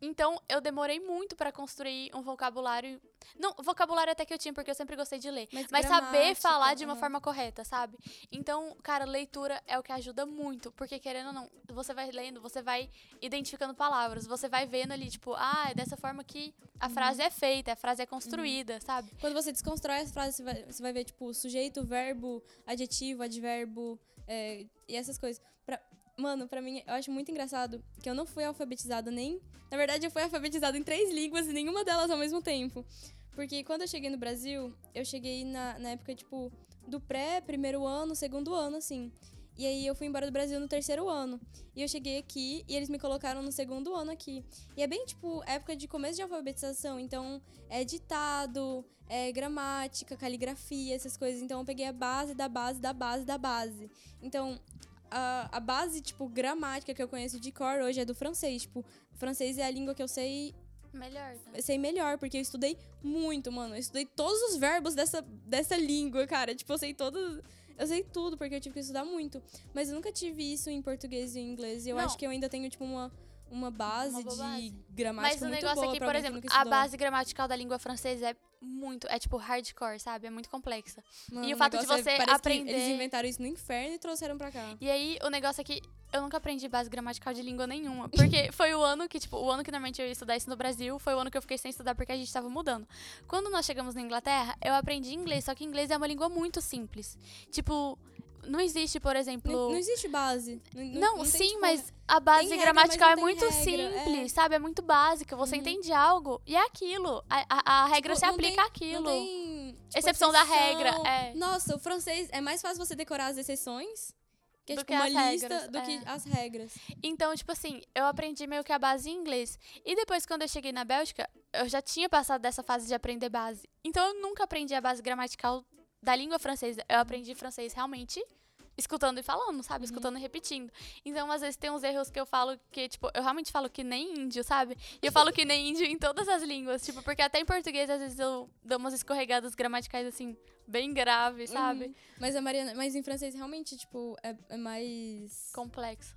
Então, 0.00 0.40
eu 0.48 0.60
demorei 0.60 1.00
muito 1.00 1.36
pra 1.36 1.50
construir 1.52 2.10
um 2.14 2.22
vocabulário. 2.22 3.00
Não, 3.38 3.54
vocabulário 3.62 4.12
até 4.12 4.24
que 4.24 4.34
eu 4.34 4.38
tinha, 4.38 4.52
porque 4.52 4.70
eu 4.70 4.74
sempre 4.74 4.96
gostei 4.96 5.18
de 5.18 5.30
ler. 5.30 5.48
Mas 5.52 5.66
Mas 5.70 5.86
saber 5.86 6.34
falar 6.34 6.74
de 6.74 6.84
uma 6.84 6.96
forma 6.96 7.20
correta, 7.20 7.64
sabe? 7.64 7.96
Então, 8.30 8.76
cara, 8.82 9.04
leitura 9.04 9.62
é 9.66 9.78
o 9.78 9.82
que 9.82 9.92
ajuda 9.92 10.26
muito. 10.26 10.70
Porque, 10.72 10.98
querendo 10.98 11.28
ou 11.28 11.32
não, 11.32 11.50
você 11.68 11.94
vai 11.94 12.10
lendo, 12.10 12.40
você 12.40 12.60
vai 12.62 12.90
identificando 13.20 13.74
palavras, 13.74 14.26
você 14.26 14.48
vai 14.48 14.66
vendo 14.66 14.92
ali, 14.92 15.08
tipo, 15.10 15.34
ah, 15.36 15.68
é 15.70 15.74
dessa 15.74 15.96
forma 15.96 16.22
que 16.24 16.52
a 16.80 16.88
Uhum. 16.88 16.94
frase 16.94 17.22
é 17.22 17.30
feita, 17.30 17.72
a 17.72 17.76
frase 17.76 18.02
é 18.02 18.06
construída, 18.06 18.80
sabe? 18.80 19.08
Quando 19.20 19.34
você 19.34 19.52
desconstrói 19.52 19.98
as 20.00 20.10
frases, 20.10 20.36
você 20.36 20.42
vai, 20.42 20.64
você 20.64 20.82
vai 20.82 20.92
ver, 20.92 21.04
tipo, 21.04 21.32
sujeito, 21.32 21.84
verbo, 21.84 22.11
adjetivo, 22.66 23.22
advérbio 23.22 23.98
é, 24.26 24.66
e 24.88 24.96
essas 24.96 25.18
coisas. 25.18 25.42
Pra- 25.64 25.80
mano, 26.16 26.46
pra 26.48 26.60
mim, 26.60 26.82
eu 26.86 26.94
acho 26.94 27.10
muito 27.10 27.30
engraçado 27.30 27.82
que 28.02 28.08
eu 28.08 28.14
não 28.14 28.26
fui 28.26 28.44
alfabetizada 28.44 29.10
nem. 29.10 29.40
Na 29.70 29.76
verdade, 29.76 30.06
eu 30.06 30.10
fui 30.10 30.22
alfabetizada 30.22 30.76
em 30.76 30.82
três 30.82 31.10
línguas 31.12 31.46
e 31.46 31.52
nenhuma 31.52 31.84
delas 31.84 32.10
ao 32.10 32.18
mesmo 32.18 32.42
tempo. 32.42 32.84
Porque 33.34 33.64
quando 33.64 33.82
eu 33.82 33.88
cheguei 33.88 34.10
no 34.10 34.18
Brasil, 34.18 34.74
eu 34.94 35.04
cheguei 35.04 35.44
na, 35.44 35.78
na 35.78 35.90
época, 35.90 36.14
tipo, 36.14 36.52
do 36.86 37.00
pré, 37.00 37.40
primeiro 37.40 37.86
ano, 37.86 38.14
segundo 38.14 38.54
ano, 38.54 38.76
assim. 38.76 39.10
E 39.56 39.66
aí 39.66 39.86
eu 39.86 39.94
fui 39.94 40.06
embora 40.06 40.26
do 40.26 40.32
Brasil 40.32 40.58
no 40.58 40.68
terceiro 40.68 41.08
ano. 41.08 41.40
E 41.74 41.82
eu 41.82 41.88
cheguei 41.88 42.18
aqui 42.18 42.64
e 42.68 42.74
eles 42.74 42.88
me 42.88 42.98
colocaram 42.98 43.42
no 43.42 43.52
segundo 43.52 43.94
ano 43.94 44.10
aqui. 44.10 44.44
E 44.76 44.82
é 44.82 44.86
bem, 44.86 45.04
tipo, 45.04 45.42
época 45.46 45.76
de 45.76 45.86
começo 45.86 46.16
de 46.16 46.22
alfabetização. 46.22 46.98
Então, 46.98 47.40
é 47.68 47.84
ditado, 47.84 48.84
é 49.08 49.30
gramática, 49.30 50.16
caligrafia, 50.16 50.94
essas 50.94 51.16
coisas. 51.16 51.42
Então, 51.42 51.60
eu 51.60 51.66
peguei 51.66 51.86
a 51.86 51.92
base 51.92 52.34
da 52.34 52.48
base 52.48 52.80
da 52.80 52.92
base 52.92 53.24
da 53.24 53.38
base. 53.38 53.90
Então, 54.22 54.58
a, 55.10 55.48
a 55.56 55.60
base, 55.60 56.00
tipo, 56.00 56.26
gramática 56.28 56.94
que 56.94 57.02
eu 57.02 57.08
conheço 57.08 57.38
de 57.38 57.52
cor 57.52 57.80
hoje 57.80 58.00
é 58.00 58.04
do 58.04 58.14
francês. 58.14 58.62
Tipo, 58.62 58.84
francês 59.14 59.58
é 59.58 59.64
a 59.64 59.70
língua 59.70 59.94
que 59.94 60.02
eu 60.02 60.08
sei 60.08 60.54
Melhor, 60.92 61.34
né? 61.34 61.40
eu 61.54 61.62
sei 61.62 61.78
melhor, 61.78 62.18
porque 62.18 62.36
eu 62.36 62.42
estudei 62.42 62.76
muito, 63.02 63.50
mano. 63.50 63.74
Eu 63.74 63.78
estudei 63.78 64.04
todos 64.04 64.38
os 64.50 64.56
verbos 64.56 64.94
dessa, 64.94 65.22
dessa 65.22 65.76
língua, 65.76 66.26
cara. 66.26 66.54
Tipo, 66.54 66.72
eu 66.72 66.78
sei 66.78 66.92
todos. 66.92 67.40
Eu 67.82 67.86
sei 67.88 68.04
tudo, 68.04 68.36
porque 68.38 68.54
eu 68.54 68.60
tive 68.60 68.74
que 68.74 68.80
estudar 68.80 69.04
muito. 69.04 69.42
Mas 69.74 69.88
eu 69.88 69.94
nunca 69.96 70.12
tive 70.12 70.52
isso 70.52 70.70
em 70.70 70.80
português 70.80 71.34
e 71.34 71.40
em 71.40 71.50
inglês. 71.50 71.84
E 71.84 71.90
eu 71.90 71.96
Não. 71.96 72.04
acho 72.04 72.16
que 72.16 72.24
eu 72.24 72.30
ainda 72.30 72.48
tenho, 72.48 72.70
tipo, 72.70 72.84
uma, 72.84 73.10
uma 73.50 73.70
base 73.72 74.14
Uma 74.14 74.22
de 74.30 74.36
base. 74.36 74.74
gramática 74.90 75.34
Mas 75.40 75.42
o 75.42 75.52
negócio 75.52 75.74
boa 75.76 75.88
aqui, 75.88 75.98
pra 75.98 76.06
por 76.06 76.14
exemplo, 76.16 76.40
a 76.50 76.64
base 76.64 76.96
gramatical 76.96 77.48
da 77.48 77.56
língua 77.56 77.78
francesa 77.80 78.30
é 78.30 78.36
muito, 78.60 79.08
é 79.08 79.18
tipo 79.18 79.36
hardcore, 79.36 79.98
sabe? 79.98 80.28
É 80.28 80.30
muito 80.30 80.48
complexa. 80.48 81.02
Mano, 81.32 81.48
e 81.48 81.52
o 81.52 81.56
fato 81.56 81.76
de 81.76 81.84
é- 81.84 81.86
você 81.86 82.16
que 82.16 82.30
aprender- 82.30 82.70
eles 82.70 82.88
inventaram 82.88 83.28
isso 83.28 83.42
no 83.42 83.48
inferno 83.48 83.94
e 83.96 83.98
trouxeram 83.98 84.38
pra 84.38 84.52
cá. 84.52 84.76
E 84.80 84.88
aí, 84.88 85.18
o 85.24 85.28
negócio 85.28 85.60
é 85.60 85.64
que 85.64 85.82
eu 86.12 86.20
nunca 86.22 86.36
aprendi 86.36 86.68
base 86.68 86.88
gramatical 86.90 87.32
de 87.32 87.42
língua 87.42 87.66
nenhuma. 87.66 88.08
Porque 88.08 88.50
foi 88.52 88.74
o 88.74 88.82
ano 88.82 89.08
que, 89.08 89.18
tipo, 89.18 89.36
o 89.36 89.50
ano 89.50 89.62
que 89.64 89.70
normalmente 89.70 90.00
eu 90.00 90.06
ia 90.06 90.12
estudar 90.12 90.36
isso 90.36 90.48
no 90.50 90.56
Brasil, 90.56 90.98
foi 90.98 91.14
o 91.14 91.18
ano 91.18 91.30
que 91.30 91.36
eu 91.38 91.42
fiquei 91.42 91.58
sem 91.58 91.70
estudar 91.70 91.94
porque 91.94 92.12
a 92.12 92.16
gente 92.16 92.32
tava 92.32 92.48
mudando. 92.48 92.86
Quando 93.26 93.50
nós 93.50 93.64
chegamos 93.64 93.94
na 93.94 94.00
Inglaterra, 94.00 94.56
eu 94.62 94.74
aprendi 94.74 95.14
inglês, 95.14 95.44
só 95.44 95.54
que 95.54 95.64
inglês 95.64 95.90
é 95.90 95.96
uma 95.96 96.06
língua 96.06 96.28
muito 96.28 96.60
simples. 96.60 97.16
Tipo, 97.50 97.98
não 98.44 98.58
existe, 98.58 98.98
por 98.98 99.14
exemplo. 99.14 99.52
Não, 99.52 99.70
não 99.70 99.76
existe 99.76 100.08
base. 100.08 100.60
Não, 100.74 100.84
Não, 100.84 101.16
não 101.18 101.22
tem, 101.24 101.26
sim, 101.30 101.48
tipo, 101.48 101.60
mas 101.60 101.92
a 102.08 102.18
base 102.18 102.48
regra, 102.48 102.64
gramatical 102.72 103.10
é 103.10 103.16
muito 103.16 103.44
regra, 103.48 103.56
é. 103.82 104.04
simples, 104.04 104.32
sabe? 104.32 104.54
É 104.56 104.58
muito 104.58 104.82
básica. 104.82 105.36
Você 105.36 105.54
Uhum. 105.54 105.60
entende 105.60 105.92
algo 105.92 106.42
e 106.44 106.56
é 106.56 106.60
aquilo. 106.66 107.22
A, 107.30 107.44
a, 107.48 107.82
a 107.82 107.86
regra 107.86 108.14
Tipo, 108.14 108.26
se 108.26 108.32
aplica 108.32 108.56
tem- 108.56 108.64
àquilo. 108.64 109.04
Não 109.04 109.10
tem, 109.12 109.76
tipo, 109.88 109.98
Exceção 109.98 110.32
da 110.32 110.42
exceção. 110.42 110.58
regra, 110.60 110.90
é. 111.08 111.34
Nossa, 111.34 111.76
o 111.76 111.78
francês 111.78 112.28
é 112.32 112.40
mais 112.40 112.60
fácil 112.60 112.84
você 112.84 112.94
decorar 112.96 113.26
as 113.28 113.36
exceções 113.38 114.12
que 114.64 114.72
é 114.72 114.76
Do 114.76 114.80
tipo 114.80 114.92
que 114.92 114.94
uma 114.94 115.08
lista 115.08 115.48
regras, 115.48 115.68
do 115.68 115.82
que 115.82 115.90
é. 115.92 116.02
as 116.06 116.24
regras. 116.24 116.78
Então, 117.02 117.34
tipo 117.34 117.50
assim, 117.52 117.82
eu 117.94 118.04
aprendi 118.04 118.46
meio 118.46 118.64
que 118.64 118.72
a 118.72 118.78
base 118.78 119.10
em 119.10 119.14
inglês. 119.14 119.58
E 119.84 119.94
depois, 119.94 120.24
quando 120.24 120.42
eu 120.42 120.48
cheguei 120.48 120.72
na 120.72 120.84
Bélgica, 120.84 121.28
eu 121.52 121.68
já 121.68 121.82
tinha 121.82 122.08
passado 122.08 122.40
dessa 122.40 122.62
fase 122.62 122.86
de 122.86 122.94
aprender 122.94 123.28
base. 123.28 123.68
Então, 123.84 124.06
eu 124.06 124.20
nunca 124.20 124.44
aprendi 124.44 124.74
a 124.74 124.80
base 124.80 125.02
gramatical 125.02 125.64
da 126.02 126.14
língua 126.14 126.38
francesa. 126.38 126.84
Eu 126.88 126.98
aprendi 126.98 127.34
francês 127.34 127.72
realmente 127.72 128.24
escutando 128.76 129.18
e 129.18 129.22
falando, 129.22 129.62
sabe? 129.62 129.84
Escutando 129.84 130.16
e 130.18 130.20
repetindo. 130.20 130.72
Então, 131.04 131.30
às 131.30 131.40
vezes, 131.40 131.56
tem 131.56 131.70
uns 131.70 131.82
erros 131.82 132.10
que 132.10 132.18
eu 132.18 132.26
falo 132.26 132.58
que, 132.70 132.88
tipo, 132.88 133.10
eu 133.14 133.22
realmente 133.22 133.52
falo 133.52 133.68
que 133.68 133.84
nem 133.84 134.18
índio, 134.18 134.42
sabe? 134.42 134.76
E 135.02 135.06
eu 135.06 135.12
falo 135.12 135.32
que 135.32 135.44
nem 135.44 135.70
índio 135.70 135.84
em 135.84 135.98
todas 135.98 136.26
as 136.28 136.42
línguas. 136.42 136.84
Tipo, 136.84 137.02
porque 137.02 137.22
até 137.22 137.38
em 137.40 137.44
português, 137.44 137.88
às 137.90 138.00
vezes, 138.00 138.18
eu 138.18 138.48
dou 138.64 138.78
umas 138.78 138.94
escorregadas 138.94 139.54
gramaticais, 139.54 140.06
assim, 140.06 140.36
bem 140.66 140.92
graves, 140.92 141.50
sabe? 141.50 141.86
Uhum. 141.86 141.94
Mas 142.20 142.34
a 142.36 142.40
Mariana, 142.40 142.74
mas 142.74 142.94
em 142.94 143.02
francês 143.02 143.34
realmente, 143.34 143.76
tipo, 143.76 144.16
é, 144.22 144.34
é 144.48 144.56
mais 144.56 145.50
Complexo. 145.54 146.14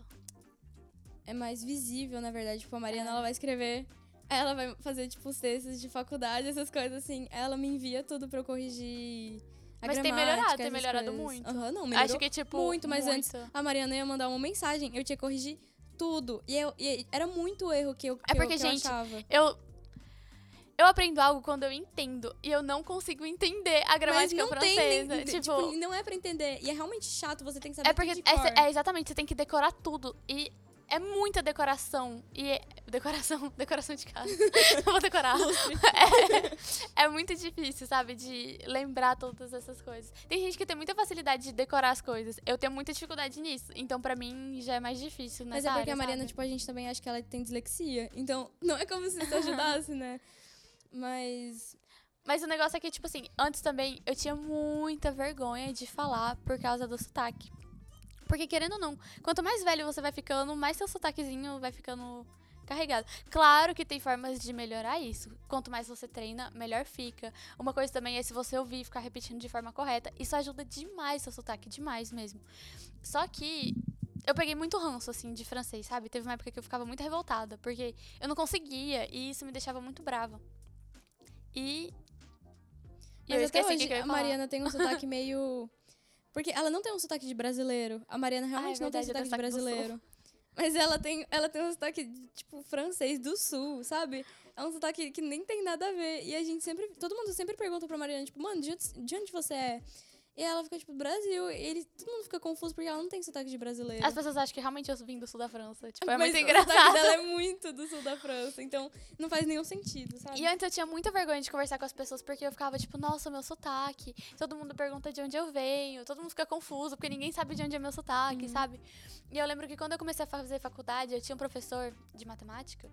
é 1.25 1.33
mais 1.33 1.63
visível, 1.63 2.21
na 2.21 2.31
verdade. 2.31 2.61
Tipo, 2.61 2.75
a 2.75 2.79
Mariana 2.79 3.09
É. 3.09 3.13
ela 3.13 3.21
vai 3.21 3.31
escrever, 3.31 3.85
ela 4.29 4.53
vai 4.53 4.75
fazer 4.79 5.07
tipo 5.07 5.27
os 5.29 5.39
textos 5.39 5.81
de 5.81 5.89
faculdade, 5.89 6.47
essas 6.47 6.69
coisas 6.71 7.03
assim. 7.03 7.27
Ela 7.31 7.57
me 7.57 7.67
envia 7.67 8.03
tudo 8.03 8.27
pra 8.29 8.39
eu 8.39 8.43
corrigir 8.43 9.41
a 9.81 9.87
Mas 9.87 9.99
tem 9.99 10.11
melhorado, 10.11 10.57
tem 10.57 10.71
melhorado 10.71 11.05
coisas. 11.11 11.21
muito. 11.23 11.49
Aham, 11.49 11.71
não, 11.71 11.85
melhorou 11.85 12.05
Acho 12.05 12.19
que, 12.19 12.29
tipo. 12.29 12.57
muito, 12.57 12.87
mas 12.87 13.05
antes 13.07 13.31
a 13.53 13.63
Mariana 13.63 13.95
ia 13.95 14.05
mandar 14.05 14.27
uma 14.29 14.39
mensagem, 14.39 14.89
eu 14.95 15.03
tinha 15.03 15.15
que 15.15 15.21
corrigir 15.21 15.57
tudo. 15.97 16.43
E, 16.47 16.55
eu, 16.57 16.73
e 16.77 17.05
era 17.11 17.27
muito 17.27 17.71
erro 17.71 17.95
que 17.95 18.07
eu, 18.07 18.17
que 18.17 18.23
É 18.29 18.35
porque, 18.35 18.53
eu, 18.53 18.57
que 18.57 18.65
eu 18.65 18.71
gente, 18.71 18.87
achava. 18.87 19.23
eu 19.29 19.57
eu 20.77 20.85
aprendo 20.87 21.19
algo 21.19 21.41
quando 21.41 21.63
eu 21.63 21.71
entendo 21.71 22.35
e 22.43 22.51
eu 22.51 22.61
não 22.61 22.83
consigo 22.83 23.25
entender 23.25 23.81
a 23.85 23.91
Mas 23.91 23.99
gramática 23.99 24.41
não 24.41 24.49
tem, 24.49 24.75
francesa. 24.75 25.15
nem, 25.15 25.25
tipo, 25.25 25.41
tipo, 25.41 25.71
não 25.77 25.93
é 25.93 26.03
pra 26.03 26.13
entender. 26.13 26.59
E 26.61 26.69
é 26.69 26.73
realmente 26.73 27.05
chato, 27.05 27.43
você 27.45 27.59
tem 27.61 27.71
que 27.71 27.77
saber 27.77 27.89
é 27.89 27.93
porque 27.93 28.13
tudo 28.15 28.23
de 28.25 28.59
é, 28.59 28.65
é 28.65 28.69
exatamente, 28.69 29.07
você 29.07 29.15
tem 29.15 29.25
que 29.25 29.33
decorar 29.35 29.71
tudo 29.71 30.13
e 30.27 30.51
é 30.87 30.99
muita 30.99 31.41
decoração 31.41 32.23
e 32.33 32.49
é- 32.49 32.61
decoração, 32.87 33.51
decoração 33.57 33.95
de 33.95 34.05
casa. 34.05 34.29
eu 34.77 34.83
vou 34.83 34.99
decorar. 34.99 35.35
é, 36.95 37.03
é 37.03 37.07
muito 37.07 37.35
difícil, 37.35 37.87
sabe, 37.87 38.15
de 38.15 38.59
lembrar 38.65 39.15
todas 39.15 39.53
essas 39.53 39.81
coisas. 39.81 40.11
Tem 40.27 40.39
gente 40.39 40.57
que 40.57 40.65
tem 40.65 40.75
muita 40.75 40.93
facilidade 40.93 41.43
de 41.43 41.51
decorar 41.51 41.91
as 41.91 42.01
coisas. 42.01 42.39
Eu 42.45 42.57
tenho 42.57 42.71
muita 42.71 42.93
dificuldade 42.93 43.39
nisso, 43.41 43.71
então 43.75 44.01
pra 44.01 44.15
mim 44.15 44.59
já 44.61 44.75
é 44.75 44.79
mais 44.79 44.99
difícil 44.99 45.45
Mas 45.45 45.65
é 45.65 45.69
porque 45.69 45.81
área, 45.81 45.93
a 45.93 45.97
Mariana, 45.97 46.21
sabe? 46.21 46.27
tipo, 46.29 46.41
a 46.41 46.47
gente 46.47 46.65
também 46.65 46.89
acha 46.89 47.01
que 47.01 47.09
ela 47.09 47.21
tem 47.23 47.43
dislexia. 47.43 48.09
Então, 48.13 48.51
não 48.61 48.77
é 48.77 48.85
como 48.85 49.09
se 49.09 49.21
isso 49.21 49.35
ajudasse, 49.35 49.93
né? 49.93 50.19
Mas. 50.91 51.75
Mas 52.23 52.41
o 52.41 52.47
negócio 52.47 52.75
é 52.75 52.79
que, 52.79 52.89
tipo 52.89 53.05
assim, 53.05 53.25
antes 53.37 53.61
também 53.61 54.01
eu 54.03 54.15
tinha 54.15 54.35
muita 54.35 55.11
vergonha 55.11 55.71
de 55.71 55.85
falar 55.85 56.35
por 56.37 56.59
causa 56.59 56.87
do 56.87 56.97
sotaque. 56.97 57.51
Porque, 58.27 58.47
querendo 58.47 58.73
ou 58.73 58.79
não, 58.79 58.97
quanto 59.21 59.43
mais 59.43 59.63
velho 59.63 59.85
você 59.85 60.01
vai 60.01 60.11
ficando, 60.11 60.55
mais 60.55 60.77
seu 60.77 60.87
sotaquezinho 60.87 61.59
vai 61.59 61.71
ficando 61.71 62.25
carregado. 62.65 63.05
Claro 63.29 63.73
que 63.73 63.85
tem 63.85 63.99
formas 63.99 64.39
de 64.39 64.51
melhorar 64.51 64.99
isso. 64.99 65.29
Quanto 65.47 65.69
mais 65.69 65.87
você 65.87 66.07
treina, 66.07 66.51
melhor 66.51 66.85
fica. 66.85 67.31
Uma 67.57 67.73
coisa 67.73 67.93
também 67.93 68.17
é 68.17 68.23
se 68.23 68.33
você 68.33 68.57
ouvir 68.57 68.81
e 68.81 68.83
ficar 68.83 68.99
repetindo 68.99 69.39
de 69.39 69.47
forma 69.47 69.71
correta. 69.71 70.11
Isso 70.19 70.35
ajuda 70.35 70.65
demais 70.65 71.21
seu 71.21 71.31
sotaque, 71.31 71.69
demais 71.69 72.11
mesmo. 72.11 72.41
Só 73.01 73.27
que 73.27 73.75
eu 74.25 74.33
peguei 74.33 74.55
muito 74.55 74.77
ranço, 74.77 75.11
assim, 75.11 75.33
de 75.33 75.45
francês, 75.45 75.85
sabe? 75.85 76.09
Teve 76.09 76.27
uma 76.27 76.33
época 76.33 76.51
que 76.51 76.57
eu 76.57 76.63
ficava 76.63 76.85
muito 76.85 77.01
revoltada, 77.01 77.57
porque 77.59 77.93
eu 78.19 78.27
não 78.27 78.35
conseguia 78.35 79.07
e 79.15 79.29
isso 79.29 79.45
me 79.45 79.51
deixava 79.51 79.79
muito 79.79 80.01
brava. 80.01 80.41
E. 81.53 81.93
e 83.27 83.29
Mas 83.29 83.39
eu 83.39 83.45
esqueci 83.45 83.73
hoje, 83.73 83.87
que, 83.87 83.93
eu 83.93 83.97
ia 83.97 84.03
a 84.03 84.07
falar. 84.07 84.19
Mariana 84.19 84.47
tem 84.47 84.63
um 84.63 84.69
sotaque 84.69 85.05
meio. 85.07 85.69
Porque 86.35 86.51
ela 86.51 86.69
não 86.69 86.81
tem 86.81 86.93
um 86.93 86.99
sotaque 86.99 87.25
de 87.25 87.33
brasileiro. 87.33 88.01
A 88.09 88.17
Mariana 88.17 88.45
realmente 88.45 88.81
não 88.81 88.91
tem 88.91 88.99
Ah, 88.99 89.03
é 89.03 89.05
verdade, 89.05 89.25
eu 89.25 89.25
sotaque 89.25 89.29
de 89.29 89.37
brasileiro. 89.37 90.01
Mas 90.53 90.75
ela 90.75 90.99
tem, 90.99 91.25
ela 91.31 91.47
tem 91.47 91.63
um 91.63 91.71
sotaque, 91.71 92.03
de, 92.03 92.27
tipo, 92.35 92.61
francês 92.63 93.19
do 93.19 93.37
sul, 93.37 93.85
sabe? 93.85 94.25
É 94.53 94.61
um 94.65 94.71
sotaque 94.73 95.11
que 95.11 95.21
nem 95.21 95.45
tem 95.45 95.63
nada 95.63 95.87
a 95.87 95.93
ver. 95.93 96.25
E 96.25 96.35
a 96.35 96.43
gente 96.43 96.61
sempre. 96.61 96.89
Todo 96.99 97.15
mundo 97.15 97.31
sempre 97.31 97.55
pergunta 97.55 97.87
pra 97.87 97.97
Mariana, 97.97 98.25
tipo, 98.25 98.41
mano, 98.41 98.59
de 98.59 98.69
onde, 98.69 99.05
de 99.05 99.15
onde 99.15 99.31
você 99.31 99.53
é? 99.53 99.81
E 100.37 100.43
ela 100.43 100.63
fica, 100.63 100.77
tipo, 100.77 100.93
Brasil. 100.93 101.49
E 101.49 101.55
ele, 101.55 101.85
todo 101.85 102.11
mundo 102.11 102.23
fica 102.23 102.39
confuso 102.39 102.75
porque 102.75 102.87
ela 102.89 103.01
não 103.01 103.07
tem 103.09 103.23
sotaque 103.23 103.49
de 103.49 103.57
brasileiro. 103.57 104.05
As 104.05 104.13
pessoas 104.13 104.35
acham 104.35 104.53
que 104.53 104.59
realmente 104.59 104.91
eu 104.91 104.97
vim 104.97 105.17
do 105.17 105.25
sul 105.25 105.39
da 105.39 105.47
França. 105.47 105.91
Tipo, 105.91 106.11
é 106.11 106.17
Mas 106.17 106.31
muito 106.31 106.35
O 106.35 106.47
sotaque 106.49 106.61
engraçado. 106.67 106.93
dela 106.93 107.13
é 107.13 107.21
muito 107.21 107.71
do 107.73 107.87
sul 107.87 108.01
da 108.01 108.17
França. 108.17 108.61
Então, 108.61 108.91
não 109.17 109.29
faz 109.29 109.45
nenhum 109.47 109.63
sentido, 109.63 110.19
sabe? 110.19 110.39
E 110.39 110.45
antes 110.45 110.63
eu 110.63 110.69
tinha 110.71 110.85
muita 110.85 111.09
vergonha 111.09 111.41
de 111.41 111.49
conversar 111.49 111.79
com 111.79 111.85
as 111.85 111.93
pessoas 111.93 112.21
porque 112.21 112.45
eu 112.45 112.51
ficava 112.51 112.77
tipo, 112.77 112.97
nossa, 112.97 113.29
meu 113.29 113.41
sotaque. 113.41 114.13
Todo 114.37 114.55
mundo 114.57 114.75
pergunta 114.75 115.11
de 115.13 115.21
onde 115.21 115.37
eu 115.37 115.51
venho, 115.51 116.03
todo 116.03 116.17
mundo 116.17 116.29
fica 116.29 116.45
confuso 116.45 116.97
porque 116.97 117.07
ninguém 117.09 117.31
sabe 117.31 117.55
de 117.55 117.63
onde 117.63 117.75
é 117.75 117.79
meu 117.79 117.91
sotaque, 117.93 118.49
sabe? 118.49 118.79
E 119.31 119.37
eu 119.37 119.45
lembro 119.47 119.67
que 119.67 119.75
quando 119.77 119.93
eu 119.93 119.97
comecei 119.97 120.23
a 120.23 120.27
fazer 120.27 120.59
faculdade, 120.59 121.13
eu 121.13 121.21
tinha 121.21 121.35
um 121.35 121.39
professor 121.39 121.93
de 122.13 122.25
matemática 122.25 122.89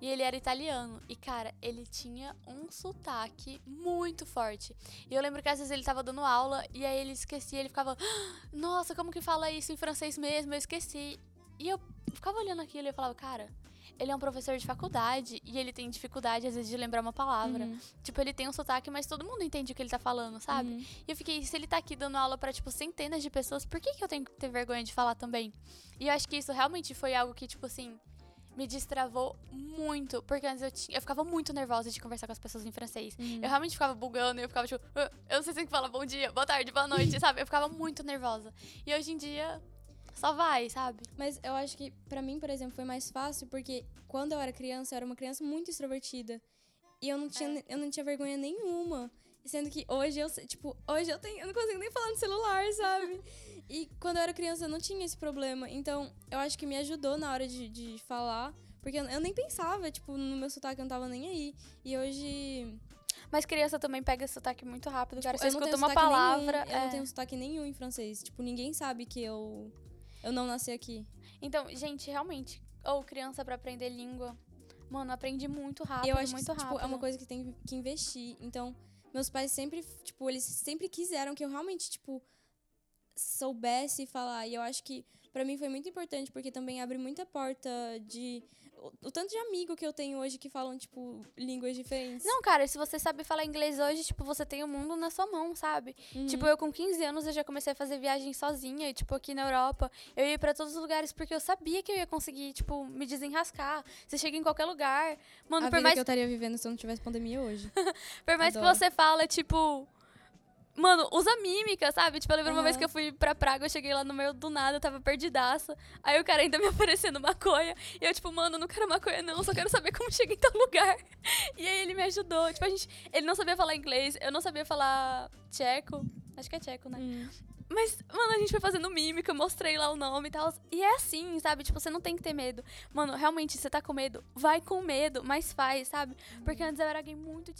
e 0.00 0.06
ele 0.08 0.22
era 0.22 0.36
italiano. 0.36 1.00
E 1.08 1.16
cara, 1.16 1.54
ele 1.60 1.86
tinha 1.86 2.34
um 2.46 2.70
sotaque 2.70 3.60
muito 3.66 4.24
forte. 4.24 4.74
E 5.10 5.14
eu 5.14 5.20
lembro 5.20 5.42
que 5.42 5.48
às 5.48 5.58
vezes 5.58 5.70
ele 5.70 5.82
tava 5.82 6.02
dando 6.02 6.20
aula 6.20 6.64
e 6.72 6.83
aí 6.84 6.98
ele 6.98 7.12
esquecia, 7.12 7.60
ele 7.60 7.68
ficava, 7.68 7.96
"Ah, 7.98 8.46
nossa, 8.52 8.94
como 8.94 9.10
que 9.10 9.20
fala 9.20 9.50
isso 9.50 9.72
em 9.72 9.76
francês 9.76 10.16
mesmo? 10.18 10.52
Eu 10.54 10.58
esqueci. 10.58 11.18
E 11.58 11.68
eu 11.68 11.80
ficava 12.12 12.38
olhando 12.38 12.62
aquilo 12.62 12.86
e 12.86 12.90
eu 12.90 12.94
falava, 12.94 13.14
cara. 13.14 13.48
Ele 13.96 14.10
é 14.10 14.16
um 14.16 14.18
professor 14.18 14.56
de 14.56 14.66
faculdade 14.66 15.40
e 15.44 15.56
ele 15.56 15.72
tem 15.72 15.88
dificuldade, 15.88 16.48
às 16.48 16.54
vezes, 16.56 16.68
de 16.68 16.76
lembrar 16.76 17.00
uma 17.00 17.12
palavra. 17.12 17.64
Uhum. 17.64 17.78
Tipo, 18.02 18.20
ele 18.20 18.32
tem 18.32 18.48
um 18.48 18.52
sotaque, 18.52 18.90
mas 18.90 19.06
todo 19.06 19.24
mundo 19.24 19.42
entende 19.42 19.70
o 19.70 19.74
que 19.74 19.80
ele 19.80 19.90
tá 19.90 20.00
falando, 20.00 20.40
sabe? 20.40 20.68
Uhum. 20.68 20.84
E 21.06 21.12
eu 21.12 21.16
fiquei, 21.16 21.44
se 21.44 21.54
ele 21.56 21.66
tá 21.66 21.76
aqui 21.76 21.94
dando 21.94 22.16
aula 22.16 22.36
pra, 22.36 22.52
tipo, 22.52 22.72
centenas 22.72 23.22
de 23.22 23.30
pessoas, 23.30 23.64
por 23.64 23.78
que, 23.78 23.94
que 23.94 24.02
eu 24.02 24.08
tenho 24.08 24.24
que 24.24 24.32
ter 24.32 24.48
vergonha 24.48 24.82
de 24.82 24.92
falar 24.92 25.14
também? 25.14 25.52
E 26.00 26.08
eu 26.08 26.12
acho 26.12 26.28
que 26.28 26.36
isso 26.36 26.50
realmente 26.52 26.92
foi 26.92 27.14
algo 27.14 27.32
que, 27.34 27.46
tipo 27.46 27.66
assim, 27.66 27.96
me 28.56 28.66
destravou 28.66 29.36
muito. 29.50 30.22
Porque 30.22 30.46
antes 30.46 30.62
eu, 30.62 30.70
tinha, 30.70 30.96
eu 30.96 31.00
ficava 31.00 31.24
muito 31.24 31.52
nervosa 31.52 31.90
de 31.90 32.00
conversar 32.00 32.26
com 32.26 32.32
as 32.32 32.38
pessoas 32.38 32.64
em 32.64 32.70
francês. 32.72 33.16
Uhum. 33.18 33.40
Eu 33.42 33.48
realmente 33.48 33.72
ficava 33.72 33.94
bugando, 33.94 34.40
eu 34.40 34.48
ficava, 34.48 34.66
tipo, 34.66 34.80
"Ah, 34.94 35.10
eu 35.28 35.36
não 35.36 35.42
sei 35.42 35.52
se 35.52 35.56
tem 35.58 35.64
que 35.66 35.70
falar 35.70 35.88
bom 35.88 36.04
dia, 36.04 36.30
boa 36.32 36.46
tarde, 36.46 36.70
boa 36.72 36.86
noite, 36.86 37.18
sabe? 37.20 37.40
Eu 37.40 37.46
ficava 37.46 37.68
muito 37.68 38.02
nervosa. 38.02 38.52
E 38.86 38.94
hoje 38.94 39.12
em 39.12 39.16
dia, 39.16 39.60
só 40.14 40.32
vai, 40.32 40.70
sabe? 40.70 41.02
Mas 41.16 41.40
eu 41.42 41.54
acho 41.54 41.76
que 41.76 41.90
pra 42.08 42.22
mim, 42.22 42.38
por 42.38 42.50
exemplo, 42.50 42.74
foi 42.74 42.84
mais 42.84 43.10
fácil 43.10 43.46
porque 43.48 43.84
quando 44.06 44.32
eu 44.32 44.38
era 44.40 44.52
criança, 44.52 44.94
eu 44.94 44.98
era 44.98 45.06
uma 45.06 45.16
criança 45.16 45.42
muito 45.42 45.70
extrovertida. 45.70 46.40
E 47.02 47.08
eu 47.08 47.18
não 47.18 47.28
tinha, 47.28 47.62
eu 47.68 47.76
não 47.76 47.90
tinha 47.90 48.04
vergonha 48.04 48.36
nenhuma. 48.36 49.10
Sendo 49.44 49.68
que 49.68 49.84
hoje 49.88 50.18
eu, 50.20 50.30
tipo, 50.46 50.74
hoje 50.88 51.10
eu 51.10 51.18
tenho, 51.18 51.40
eu 51.40 51.46
não 51.46 51.52
consigo 51.52 51.78
nem 51.78 51.90
falar 51.90 52.08
no 52.08 52.16
celular, 52.16 52.72
sabe? 52.72 53.20
E 53.68 53.90
quando 53.98 54.16
eu 54.16 54.22
era 54.22 54.34
criança 54.34 54.64
eu 54.64 54.68
não 54.68 54.78
tinha 54.78 55.04
esse 55.04 55.16
problema. 55.16 55.68
Então, 55.68 56.12
eu 56.30 56.38
acho 56.38 56.58
que 56.58 56.66
me 56.66 56.76
ajudou 56.76 57.16
na 57.16 57.32
hora 57.32 57.46
de, 57.46 57.68
de 57.68 57.98
falar. 58.06 58.54
Porque 58.82 58.98
eu, 58.98 59.04
eu 59.06 59.20
nem 59.20 59.32
pensava, 59.32 59.90
tipo, 59.90 60.16
no 60.16 60.36
meu 60.36 60.50
sotaque, 60.50 60.80
eu 60.80 60.84
não 60.84 60.88
tava 60.88 61.08
nem 61.08 61.28
aí. 61.28 61.54
E 61.84 61.96
hoje. 61.96 62.78
Mas 63.32 63.46
criança 63.46 63.78
também 63.78 64.02
pega 64.02 64.24
esse 64.24 64.34
sotaque 64.34 64.64
muito 64.64 64.90
rápido, 64.90 65.22
cara. 65.22 65.38
Você 65.38 65.48
eu 65.48 65.52
não 65.52 65.60
escuta 65.60 65.76
uma 65.76 65.94
palavra. 65.94 66.64
Nenhum, 66.64 66.70
eu 66.70 66.76
é. 66.76 66.84
não 66.84 66.90
tenho 66.90 67.06
sotaque 67.06 67.36
nenhum 67.36 67.64
em 67.64 67.72
francês. 67.72 68.22
Tipo, 68.22 68.42
ninguém 68.42 68.72
sabe 68.72 69.06
que 69.06 69.22
eu. 69.22 69.72
Eu 70.22 70.32
não 70.32 70.46
nasci 70.46 70.70
aqui. 70.70 71.06
Então, 71.40 71.66
gente, 71.74 72.10
realmente, 72.10 72.62
ou 72.84 73.02
criança 73.02 73.44
pra 73.44 73.54
aprender 73.54 73.88
língua, 73.88 74.36
mano, 74.90 75.12
aprende 75.12 75.48
muito 75.48 75.84
rápido, 75.84 76.10
eu 76.10 76.16
acho 76.16 76.32
muito 76.32 76.46
que 76.46 76.52
tipo, 76.52 76.62
rápido. 76.62 76.82
é 76.82 76.86
uma 76.86 76.98
coisa 76.98 77.18
que 77.18 77.26
tem 77.26 77.54
que 77.66 77.74
investir. 77.74 78.36
Então, 78.40 78.74
meus 79.12 79.30
pais 79.30 79.52
sempre, 79.52 79.82
tipo, 80.02 80.28
eles 80.28 80.44
sempre 80.44 80.88
quiseram 80.88 81.34
que 81.34 81.44
eu 81.44 81.48
realmente, 81.48 81.90
tipo, 81.90 82.22
soubesse 83.14 84.06
falar. 84.06 84.46
E 84.46 84.54
eu 84.54 84.62
acho 84.62 84.82
que 84.82 85.04
pra 85.34 85.44
mim 85.44 85.58
foi 85.58 85.68
muito 85.68 85.88
importante, 85.88 86.30
porque 86.30 86.52
também 86.52 86.80
abre 86.80 86.96
muita 86.96 87.26
porta 87.26 87.68
de. 88.06 88.40
O, 88.76 89.08
o 89.08 89.10
tanto 89.10 89.30
de 89.30 89.36
amigo 89.38 89.74
que 89.74 89.84
eu 89.84 89.92
tenho 89.92 90.18
hoje 90.18 90.38
que 90.38 90.48
falam, 90.48 90.76
tipo, 90.76 91.20
línguas 91.36 91.74
diferentes. 91.74 92.24
Não, 92.24 92.40
cara, 92.42 92.68
se 92.68 92.76
você 92.76 92.98
sabe 92.98 93.24
falar 93.24 93.44
inglês 93.44 93.78
hoje, 93.78 94.04
tipo, 94.04 94.22
você 94.24 94.44
tem 94.44 94.62
o 94.62 94.68
mundo 94.68 94.94
na 94.94 95.10
sua 95.10 95.26
mão, 95.26 95.56
sabe? 95.56 95.96
Uhum. 96.14 96.26
Tipo, 96.26 96.46
eu 96.46 96.56
com 96.56 96.70
15 96.70 97.02
anos 97.02 97.26
eu 97.26 97.32
já 97.32 97.42
comecei 97.42 97.72
a 97.72 97.74
fazer 97.74 97.98
viagem 97.98 98.32
sozinha, 98.32 98.90
e, 98.90 98.94
tipo, 98.94 99.14
aqui 99.14 99.34
na 99.34 99.42
Europa, 99.48 99.90
eu 100.14 100.26
ia 100.26 100.38
pra 100.38 100.52
todos 100.52 100.74
os 100.74 100.80
lugares 100.80 101.12
porque 101.12 101.34
eu 101.34 101.40
sabia 101.40 101.82
que 101.82 101.90
eu 101.90 101.96
ia 101.96 102.06
conseguir, 102.06 102.52
tipo, 102.52 102.84
me 102.84 103.06
desenrascar. 103.06 103.82
Você 104.06 104.18
chega 104.18 104.36
em 104.36 104.42
qualquer 104.42 104.66
lugar. 104.66 105.16
Mano, 105.48 105.66
a 105.66 105.70
por 105.70 105.80
mais, 105.80 105.94
que 105.94 106.00
eu 106.00 106.02
estaria 106.02 106.28
vivendo 106.28 106.58
se 106.58 106.68
eu 106.68 106.70
não 106.70 106.76
tivesse 106.76 107.00
pandemia 107.00 107.40
hoje. 107.40 107.72
por 108.24 108.36
mais 108.36 108.52
que 108.52 108.58
adoro. 108.58 108.76
você 108.76 108.90
fala, 108.90 109.26
tipo. 109.26 109.88
Mano, 110.76 111.08
usa 111.12 111.30
mímica, 111.36 111.92
sabe? 111.92 112.18
Tipo, 112.18 112.32
eu 112.32 112.38
lembro 112.38 112.52
uma 112.52 112.62
vez 112.62 112.76
que 112.76 112.84
eu 112.84 112.88
fui 112.88 113.12
pra 113.12 113.34
Praga, 113.34 113.64
eu 113.64 113.70
cheguei 113.70 113.94
lá 113.94 114.02
no 114.02 114.12
meio 114.12 114.32
do 114.32 114.50
nada, 114.50 114.76
eu 114.76 114.80
tava 114.80 115.00
perdidaça. 115.00 115.76
Aí 116.02 116.20
o 116.20 116.24
cara 116.24 116.42
ainda 116.42 116.58
me 116.58 116.66
oferecendo 116.68 117.20
maconha. 117.20 117.74
E 118.00 118.04
eu, 118.04 118.12
tipo, 118.12 118.32
mano, 118.32 118.58
não 118.58 118.66
quero 118.66 118.88
maconha, 118.88 119.22
não, 119.22 119.42
só 119.44 119.52
quero 119.52 119.70
saber 119.70 119.92
como 119.92 120.10
chega 120.10 120.34
em 120.34 120.38
tal 120.38 120.52
lugar. 120.52 120.96
E 121.56 121.66
aí 121.66 121.82
ele 121.82 121.94
me 121.94 122.02
ajudou. 122.02 122.52
Tipo, 122.52 122.66
a 122.66 122.68
gente. 122.68 122.88
Ele 123.12 123.26
não 123.26 123.34
sabia 123.34 123.56
falar 123.56 123.74
inglês, 123.74 124.18
eu 124.20 124.30
não 124.30 124.40
sabia 124.40 124.64
falar 124.64 125.30
tcheco. 125.50 126.04
Acho 126.36 126.50
que 126.50 126.56
é 126.56 126.60
tcheco, 126.60 126.88
né? 126.88 126.98
Hum. 127.00 127.28
Mas, 127.68 127.98
mano, 128.12 128.34
a 128.34 128.38
gente 128.38 128.50
foi 128.50 128.60
fazendo 128.60 128.90
mímica, 128.90 129.30
eu 129.30 129.34
mostrei 129.34 129.78
lá 129.78 129.90
o 129.90 129.96
nome 129.96 130.28
e 130.28 130.30
tal. 130.30 130.52
E 130.70 130.82
é 130.82 130.94
assim, 130.96 131.38
sabe? 131.40 131.64
Tipo, 131.64 131.80
você 131.80 131.90
não 131.90 132.00
tem 132.00 132.14
que 132.14 132.22
ter 132.22 132.32
medo. 132.32 132.62
Mano, 132.92 133.14
realmente, 133.16 133.56
você 133.56 133.70
tá 133.70 133.80
com 133.80 133.92
medo, 133.92 134.22
vai 134.34 134.60
com 134.60 134.80
medo, 134.82 135.24
mas 135.24 135.52
faz, 135.52 135.88
sabe? 135.88 136.14
Porque 136.44 136.62
antes 136.62 136.78
eu 136.78 136.86
era 136.86 136.98
alguém 136.98 137.16
muito. 137.16 137.52